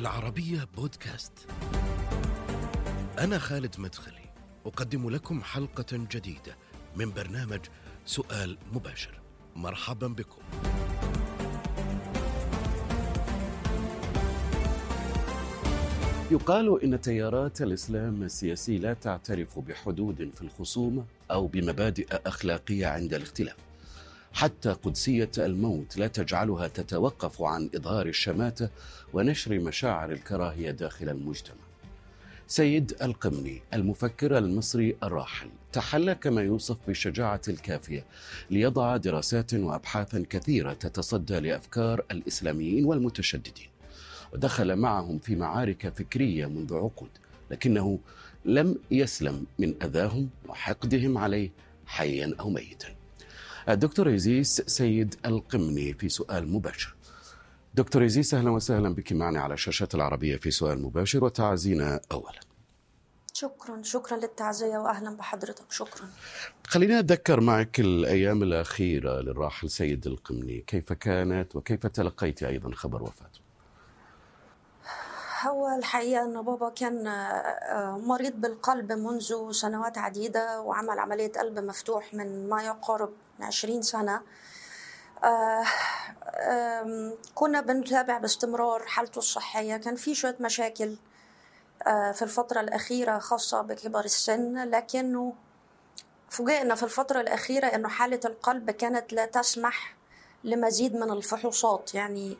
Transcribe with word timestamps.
العربية 0.00 0.68
بودكاست. 0.76 1.32
أنا 3.18 3.38
خالد 3.38 3.74
مدخلي، 3.80 4.32
أقدم 4.66 5.10
لكم 5.10 5.42
حلقة 5.42 5.86
جديدة 5.92 6.56
من 6.96 7.10
برنامج 7.12 7.60
سؤال 8.04 8.58
مباشر. 8.72 9.20
مرحبا 9.56 10.06
بكم. 10.06 10.42
يقال 16.30 16.82
إن 16.84 17.00
تيارات 17.00 17.62
الإسلام 17.62 18.22
السياسي 18.22 18.78
لا 18.78 18.94
تعترف 18.94 19.58
بحدود 19.58 20.30
في 20.34 20.42
الخصومة 20.42 21.04
أو 21.30 21.46
بمبادئ 21.46 22.06
أخلاقية 22.26 22.86
عند 22.86 23.14
الاختلاف. 23.14 23.69
حتى 24.32 24.72
قدسية 24.72 25.30
الموت 25.38 25.96
لا 25.96 26.06
تجعلها 26.06 26.68
تتوقف 26.68 27.42
عن 27.42 27.70
إظهار 27.74 28.06
الشماته 28.06 28.68
ونشر 29.12 29.58
مشاعر 29.58 30.12
الكراهية 30.12 30.70
داخل 30.70 31.08
المجتمع. 31.08 31.56
سيد 32.46 32.96
القمني 33.02 33.62
المفكر 33.74 34.38
المصري 34.38 34.96
الراحل 35.02 35.48
تحلى 35.72 36.14
كما 36.14 36.42
يوصف 36.42 36.76
بالشجاعة 36.86 37.40
الكافية 37.48 38.04
ليضع 38.50 38.96
دراسات 38.96 39.54
وابحاثا 39.54 40.24
كثيرة 40.30 40.72
تتصدى 40.72 41.40
لأفكار 41.40 42.04
الإسلاميين 42.10 42.84
والمتشددين. 42.84 43.68
ودخل 44.32 44.76
معهم 44.76 45.18
في 45.18 45.36
معارك 45.36 45.88
فكرية 45.88 46.46
منذ 46.46 46.74
عقود، 46.74 47.10
لكنه 47.50 47.98
لم 48.44 48.76
يسلم 48.90 49.46
من 49.58 49.74
أذاهم 49.82 50.28
وحقدهم 50.48 51.18
عليه 51.18 51.50
حيا 51.86 52.34
أو 52.40 52.50
ميتا. 52.50 52.99
الدكتور 53.72 54.08
إيزيس 54.08 54.60
سيد 54.60 55.14
القمني 55.26 55.94
في 55.94 56.08
سؤال 56.08 56.52
مباشر. 56.52 56.94
دكتور 57.74 58.02
إيزيس 58.02 58.34
أهلا 58.34 58.50
وسهلا 58.50 58.94
بك 58.94 59.12
معنا 59.12 59.40
على 59.40 59.56
شاشة 59.56 59.88
العربية 59.94 60.36
في 60.36 60.50
سؤال 60.50 60.82
مباشر 60.82 61.24
وتعزينا 61.24 62.00
أولا. 62.12 62.40
شكرا 63.32 63.82
شكرا 63.82 64.16
للتعزية 64.16 64.78
وأهلا 64.78 65.16
بحضرتك 65.16 65.72
شكرا. 65.72 66.08
خليني 66.66 66.98
أتذكر 66.98 67.40
معك 67.40 67.80
الأيام 67.80 68.42
الأخيرة 68.42 69.20
للراحل 69.20 69.70
سيد 69.70 70.06
القمني. 70.06 70.64
كيف 70.66 70.92
كانت 70.92 71.56
وكيف 71.56 71.86
تلقيت 71.86 72.42
أيضا 72.42 72.70
خبر 72.74 73.02
وفاته؟ 73.02 73.40
هو 75.46 75.78
الحقيقة 75.78 76.24
أن 76.24 76.42
بابا 76.42 76.68
كان 76.68 77.04
مريض 78.06 78.32
بالقلب 78.40 78.92
منذ 78.92 79.50
سنوات 79.50 79.98
عديدة 79.98 80.60
وعمل 80.60 80.98
عملية 80.98 81.32
قلب 81.32 81.58
مفتوح 81.58 82.14
من 82.14 82.48
ما 82.48 82.62
يقارب 82.62 83.10
من 83.40 83.46
20 83.46 83.82
سنة 83.82 84.22
كنا 87.34 87.60
بنتابع 87.60 88.18
باستمرار 88.18 88.86
حالته 88.86 89.18
الصحية. 89.18 89.76
كان 89.76 89.96
في 89.96 90.14
شوية 90.14 90.36
مشاكل 90.40 90.96
في 91.84 92.22
الفترة 92.22 92.60
الأخيرة 92.60 93.18
خاصة 93.18 93.60
بكبر 93.62 94.04
السن 94.04 94.70
لكنه 94.70 95.34
فوجئنا 96.30 96.74
في 96.74 96.82
الفترة 96.82 97.20
الأخيرة 97.20 97.66
أنه 97.66 97.88
حالة 97.88 98.20
القلب 98.24 98.70
كانت 98.70 99.12
لا 99.12 99.26
تسمح 99.26 99.96
لمزيد 100.44 100.96
من 100.96 101.10
الفحوصات. 101.10 101.94
يعني 101.94 102.38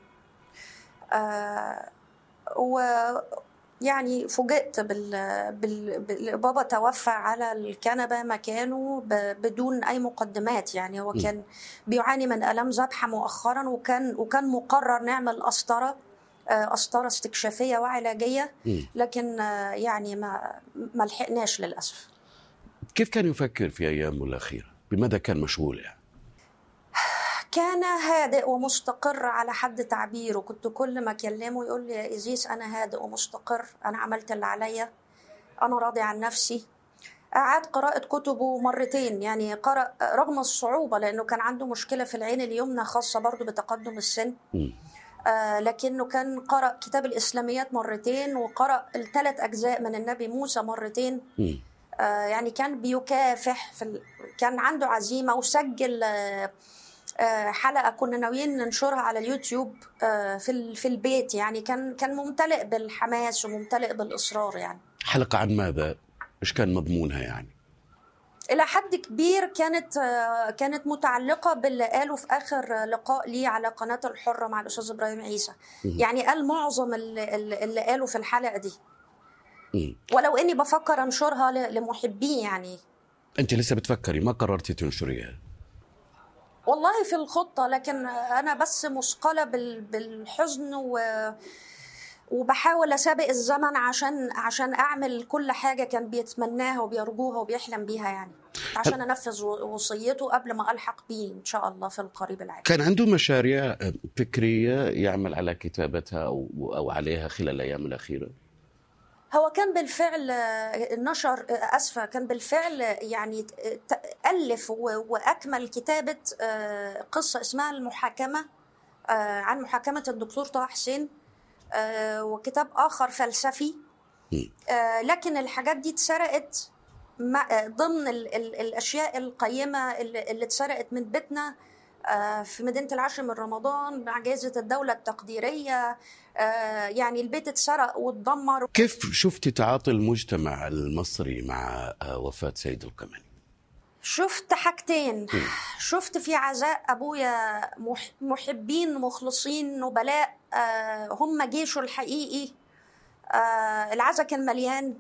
ويعني 3.83 4.29
فوجئت 4.29 4.81
بال... 4.81 5.11
بال... 5.53 6.01
بال... 6.01 6.39
بابا 6.39 6.63
توفى 6.63 7.11
على 7.11 7.53
الكنبة 7.53 8.23
مكانه 8.23 9.01
ب... 9.07 9.15
بدون 9.43 9.85
أي 9.85 9.99
مقدمات. 9.99 10.75
يعني 10.75 11.01
هو 11.01 11.13
كان 11.13 11.43
بيعاني 11.87 12.27
من 12.27 12.43
الام 12.45 12.71
ذبحه 12.71 13.09
مؤخرا 13.09 13.69
وكان 13.69 14.15
وكان 14.17 14.49
مقرر 14.49 15.03
نعمل 15.03 15.43
قسطرة 15.43 15.97
قسطرة 16.51 17.07
استكشافية 17.07 17.79
وعلاجية. 17.79 18.53
لكن 18.95 19.39
يعني 19.75 20.17
ما 20.17 20.53
ما 20.95 21.05
لحقناش 21.05 21.61
للأسف. 21.61 22.09
كيف 22.95 23.09
كان 23.09 23.27
يفكر 23.27 23.71
في 23.71 23.89
أيامه 23.89 24.25
الأخيرة؟ 24.25 24.67
بماذا 24.91 25.19
كان 25.19 25.41
مشغول 25.41 25.79
يعني؟ 25.79 26.00
كان 27.53 27.85
هادئ 27.85 28.49
ومستقر 28.49 29.27
على 29.27 29.53
حد 29.53 29.85
تعبيره. 29.85 30.39
كنت 30.39 30.69
كل 30.69 31.05
ما 31.05 31.11
أكلمه 31.11 31.65
يقول 31.65 31.87
لي 31.87 31.95
يا 31.95 32.15
ازيس 32.15 32.47
أنا 32.47 32.83
هادئ 32.83 33.03
ومستقر 33.03 33.65
أنا 33.85 33.99
عملت 33.99 34.33
اللي 34.33 34.47
عليا 34.47 34.91
أنا 35.63 35.79
راضي 35.79 36.01
عن 36.01 36.21
نفسي. 36.21 36.67
أعاد 37.37 37.67
قراءة 37.67 37.99
كتبه 37.99 38.59
مرتين 38.59 39.23
يعني 39.23 39.55
قرأ 39.55 39.93
رغم 40.03 40.39
الصعوبة 40.39 40.99
لأنه 40.99 41.25
كان 41.25 41.41
عنده 41.41 41.67
مشكلة 41.67 42.05
في 42.05 42.15
العين 42.15 42.41
اليمنى 42.41 42.85
خاصة 42.85 43.21
برضه 43.21 43.45
بتقدم 43.45 43.99
السن. 43.99 44.35
آه 45.27 45.61
لكنه 45.61 46.05
كان 46.05 46.41
قرأ 46.41 46.69
كتاب 46.81 47.07
الإسلاميات 47.07 47.75
مرتين 47.75 48.37
وقرأ 48.37 48.87
الثلاث 48.97 49.41
أجزاء 49.41 49.83
من 49.83 49.95
النبي 49.95 50.29
موسى 50.29 50.63
مرتين. 50.63 51.21
آه 52.01 52.27
يعني 52.27 52.51
كان 52.51 52.81
بيكافح 52.81 53.73
في 53.73 53.83
ال... 53.83 54.03
كان 54.39 54.59
عنده 54.59 54.87
عزيمة 54.87 55.35
وسجل 55.35 56.03
آه 56.03 56.51
حلقة 57.53 57.91
كنا 57.91 58.17
ناويين 58.17 58.57
ننشرها 58.57 59.01
على 59.01 59.19
اليوتيوب 59.19 59.77
في 60.39 60.75
في 60.75 60.89
البيت 60.89 61.35
يعني. 61.35 61.61
كان 61.61 61.97
كان 61.97 62.17
ممتلئ 62.17 62.65
بالحماس 62.65 63.45
وممتلئ 63.45 63.95
بالإصرار 63.95 64.57
يعني. 64.57 64.79
حلقة 65.05 65.39
عن 65.39 65.57
ماذا؟ 65.57 65.97
إيش 66.43 66.53
كان 66.53 66.75
مضمونها 66.75 67.23
يعني؟ 67.23 67.49
إلى 68.51 68.63
حد 68.63 68.95
كبير 68.95 69.47
كانت 69.47 69.95
كانت 70.59 70.87
متعلقة 70.87 71.55
باللي 71.55 71.85
قاله 71.85 72.17
في 72.17 72.27
آخر 72.31 72.85
لقاء 72.85 73.29
لي 73.29 73.47
على 73.47 73.69
قناة 73.69 74.01
الحرة 74.05 74.47
مع 74.47 74.61
الأستاذ 74.61 74.91
إبراهيم 74.91 75.21
عيسى. 75.21 75.53
يعني 75.85 76.27
قال 76.27 76.47
معظم 76.47 76.95
اللي, 76.95 77.35
اللي 77.65 77.81
قاله 77.81 78.07
في 78.07 78.19
الحلقة 78.19 78.59
دي. 78.59 78.73
ولو 80.13 80.37
إني 80.37 80.55
بفكر 80.55 81.03
أنشرها 81.03 81.71
لمحبيه 81.71 82.43
يعني. 82.43 82.79
أنت 83.39 83.55
لسه 83.55 83.77
بتفكري 83.77 84.21
ما 84.21 84.33
قررتي 84.33 84.75
تنشريها؟ 84.75 85.35
والله 86.67 87.05
في 87.05 87.17
الخطة 87.17 87.67
لكن 87.67 88.07
أنا 88.07 88.55
بس 88.55 88.85
مثقلة 88.85 89.45
بالحزن 89.91 90.75
و 90.75 90.99
وبحاول 92.31 92.93
أسابق 92.93 93.29
الزمن 93.29 93.77
عشان 93.77 94.29
عشان 94.33 94.75
أعمل 94.75 95.23
كل 95.23 95.53
حاجة 95.53 95.85
كان 95.85 96.11
بيتمناها 96.11 96.81
وبيرجوها 96.81 97.39
وبيحلم 97.39 97.87
بيها 97.87 98.09
يعني. 98.09 98.33
عشان 98.77 99.01
أنفذ 99.01 99.45
وصيته 99.45 100.27
قبل 100.27 100.53
ما 100.53 100.73
ألحق 100.73 101.09
بيه 101.09 101.33
إن 101.33 101.45
شاء 101.45 101.69
الله 101.69 101.89
في 101.89 101.99
القريب 101.99 102.43
العاجل. 102.43 102.63
كان 102.63 102.81
عنده 102.81 103.07
مشاريع 103.07 103.77
فكرية 104.17 104.81
يعمل 105.05 105.35
على 105.35 105.55
كتابتها 105.55 106.25
أو 106.25 106.49
أو 106.77 106.91
عليها 106.91 107.29
خلال 107.29 107.55
الأيام 107.55 107.87
الأخيرة؟ 107.87 108.29
هو 109.35 109.51
كان 109.51 109.73
بالفعل 109.73 110.27
نشر 111.05 111.47
أسفة 111.51 112.05
كان 112.07 112.27
بالفعل 112.27 112.81
يعني 113.03 113.47
ألف 114.27 114.71
وأكمل 114.81 115.69
كتابة 115.69 116.17
قصة 117.13 117.41
اسمها 117.41 117.71
المحاكمة 117.71 118.45
عن 119.09 119.61
محاكمة 119.63 120.05
الدكتور 120.09 120.45
طه 120.45 120.67
حسين 120.67 121.09
وكتاب 122.21 122.69
آخر 122.77 123.11
فلسفي. 123.11 123.75
لكن 125.03 125.37
الحاجات 125.37 125.77
دي 125.77 125.91
اتسرقت 125.91 126.71
ضمن 127.67 128.09
الأشياء 128.09 129.19
القيمة 129.19 129.93
اللي 130.01 130.45
اتسرقت 130.45 130.87
من 130.93 131.05
بيتنا 131.05 131.55
في 132.45 132.63
مدينة 132.63 132.89
العاشر 132.93 133.23
من 133.23 133.31
رمضان 133.31 134.05
مع 134.05 134.19
جائزة 134.19 134.53
الدولة 134.57 134.93
التقديرية 134.93 135.99
يعني 136.89 137.21
البيت 137.21 137.49
اتسرق 137.49 137.99
واتدمر. 137.99 138.67
كيف 138.75 139.13
شفتي 139.13 139.51
تعاطي 139.51 139.91
المجتمع 139.91 140.69
المصري 140.69 141.43
مع 141.43 141.95
وفاة 142.17 142.53
سيد 142.55 142.85
القمني؟ 142.85 143.25
شفت 144.03 144.55
حاجتين. 144.55 145.27
شفت 145.79 146.19
في 146.19 146.35
عزاء 146.35 146.83
أبويا 146.89 147.61
محبين 148.21 148.95
مخلصين 148.95 149.81
نبلاء 149.81 150.37
هم 151.11 151.43
جيشه 151.43 151.79
الحقيقي. 151.79 152.53
العزاء 153.93 154.27
كان 154.27 154.47
مليان. 154.47 154.95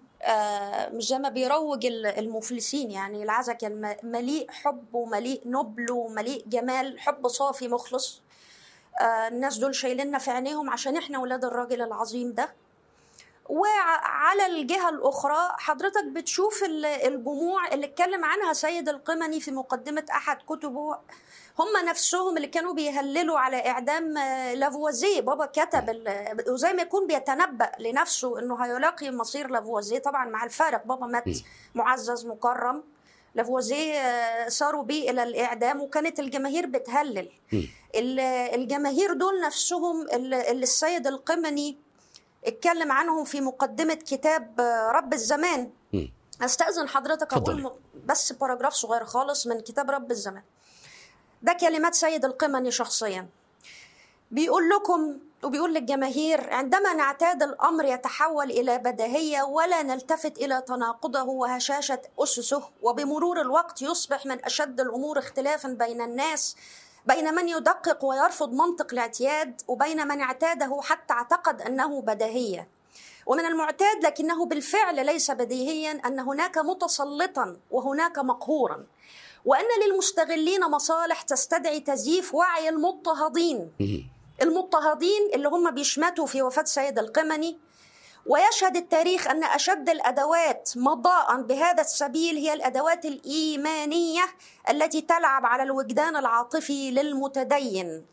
مش 0.92 1.08
زي 1.08 1.18
ما 1.18 1.28
بيروج 1.28 1.86
المفلسين 1.86 2.90
يعني. 2.90 3.22
العزا 3.22 3.52
كان 3.52 3.96
مليء 4.02 4.50
حب 4.50 4.94
ومليء 4.94 5.42
نبل 5.46 5.92
ومليء 5.92 6.44
جمال 6.46 7.00
حب 7.00 7.28
صافي 7.28 7.68
مخلص. 7.68 8.22
الناس 9.00 9.56
دول 9.58 9.74
شايليننا 9.74 10.18
في 10.18 10.30
عينيهم 10.30 10.70
عشان 10.70 10.96
إحنا 10.96 11.18
ولاد 11.18 11.44
الراجل 11.44 11.82
العظيم 11.82 12.32
ده. 12.32 12.54
وعلى 13.48 14.46
الجهة 14.46 14.88
الأخرى 14.88 15.56
حضرتك 15.58 16.04
بتشوف 16.04 16.64
الجموع 17.04 17.68
اللي 17.68 17.86
اتكلم 17.86 18.24
عنها 18.24 18.52
سيد 18.52 18.88
القمني 18.88 19.40
في 19.40 19.50
مقدمة 19.50 20.04
أحد 20.10 20.38
كتبه. 20.48 20.98
هم 21.58 21.86
نفسهم 21.88 22.36
اللي 22.36 22.48
كانوا 22.48 22.74
بيهللوا 22.74 23.38
على 23.38 23.68
إعدام 23.68 24.14
لافوازيه. 24.54 25.20
بابا 25.20 25.46
كتب 25.46 26.02
وزي 26.48 26.72
ما 26.72 26.82
يكون 26.82 27.06
بيتنبأ 27.06 27.70
لنفسه 27.78 28.38
إنه 28.38 28.64
هيلاقي 28.64 29.10
مصير 29.10 29.48
لافوازيه 29.50 29.98
طبعا 29.98 30.24
مع 30.24 30.44
الفارق. 30.44 30.86
بابا 30.86 31.06
مات 31.06 31.24
معزز 31.74 32.26
مكرم. 32.26 32.82
لافوازيه 33.34 34.48
صاروا 34.48 34.82
بيه 34.82 35.10
إلى 35.10 35.22
الإعدام 35.22 35.80
وكانت 35.80 36.20
الجماهير 36.20 36.66
بتهلل. 36.66 37.30
الجماهير 38.54 39.12
دول 39.12 39.40
نفسهم 39.40 40.06
اللي 40.12 40.62
السيد 40.62 41.06
القمني 41.06 41.78
اتكلم 42.44 42.92
عنهم 42.92 43.24
في 43.24 43.40
مقدمة 43.40 43.94
كتاب 43.94 44.60
رب 44.94 45.12
الزمان. 45.12 45.70
م. 45.92 46.06
أستأذن 46.42 46.88
حضرتك. 46.88 47.32
أقول 47.34 47.72
بس 48.06 48.32
باراجراف 48.32 48.72
صغير 48.72 49.04
خالص 49.04 49.46
من 49.46 49.60
كتاب 49.60 49.90
رب 49.90 50.10
الزمان. 50.10 50.42
ده 51.42 51.52
كلمات 51.52 51.94
سيد 51.94 52.24
القمني 52.24 52.70
شخصيا. 52.70 53.28
بيقول 54.30 54.68
لكم 54.68 55.18
وبيقول 55.42 55.74
للجماهير 55.74 56.54
عندما 56.54 56.92
نعتاد 56.92 57.42
الأمر 57.42 57.84
يتحول 57.84 58.50
إلى 58.50 58.78
بديهية 58.78 59.42
ولا 59.42 59.82
نلتفت 59.82 60.38
إلى 60.38 60.62
تناقضه 60.66 61.22
وهشاشة 61.22 62.02
أسسه 62.18 62.62
وبمرور 62.82 63.40
الوقت 63.40 63.82
يصبح 63.82 64.26
من 64.26 64.44
أشد 64.44 64.80
الأمور 64.80 65.18
اختلافا 65.18 65.68
بين 65.68 66.00
الناس 66.00 66.56
بين 67.06 67.34
من 67.34 67.48
يدقق 67.48 68.04
ويرفض 68.04 68.52
منطق 68.52 68.86
الاعتياد 68.92 69.60
وبين 69.68 70.08
من 70.08 70.20
اعتاده 70.20 70.80
حتى 70.82 71.14
اعتقد 71.14 71.62
أنه 71.62 72.00
بديهية. 72.02 72.68
ومن 73.26 73.44
المعتاد 73.46 74.04
لكنه 74.04 74.46
بالفعل 74.46 75.06
ليس 75.06 75.30
بديهيا 75.30 76.00
أن 76.06 76.20
هناك 76.20 76.58
متسلطا 76.58 77.56
وهناك 77.70 78.18
مقهورا. 78.18 78.86
وأن 79.44 79.64
للمستغلين 79.86 80.60
مصالح 80.60 81.22
تستدعي 81.22 81.80
تزييف 81.80 82.34
وعي 82.34 82.68
المضطهدين. 82.68 83.72
المضطهدين 84.42 85.30
اللي 85.34 85.48
هم 85.48 85.70
بيشمتوا 85.70 86.26
في 86.26 86.42
وفاة 86.42 86.64
سيد 86.64 86.98
القمني. 86.98 87.58
ويشهد 88.26 88.76
التاريخ 88.76 89.28
أن 89.28 89.44
أشد 89.44 89.88
الأدوات 89.88 90.70
مضاء 90.76 91.42
بهذا 91.42 91.80
السبيل 91.80 92.36
هي 92.36 92.52
الأدوات 92.52 93.04
الإيمانية 93.04 94.22
التي 94.70 95.00
تلعب 95.00 95.46
على 95.46 95.62
الوجدان 95.62 96.16
العاطفي 96.16 96.90
للمتدين. 96.90 98.06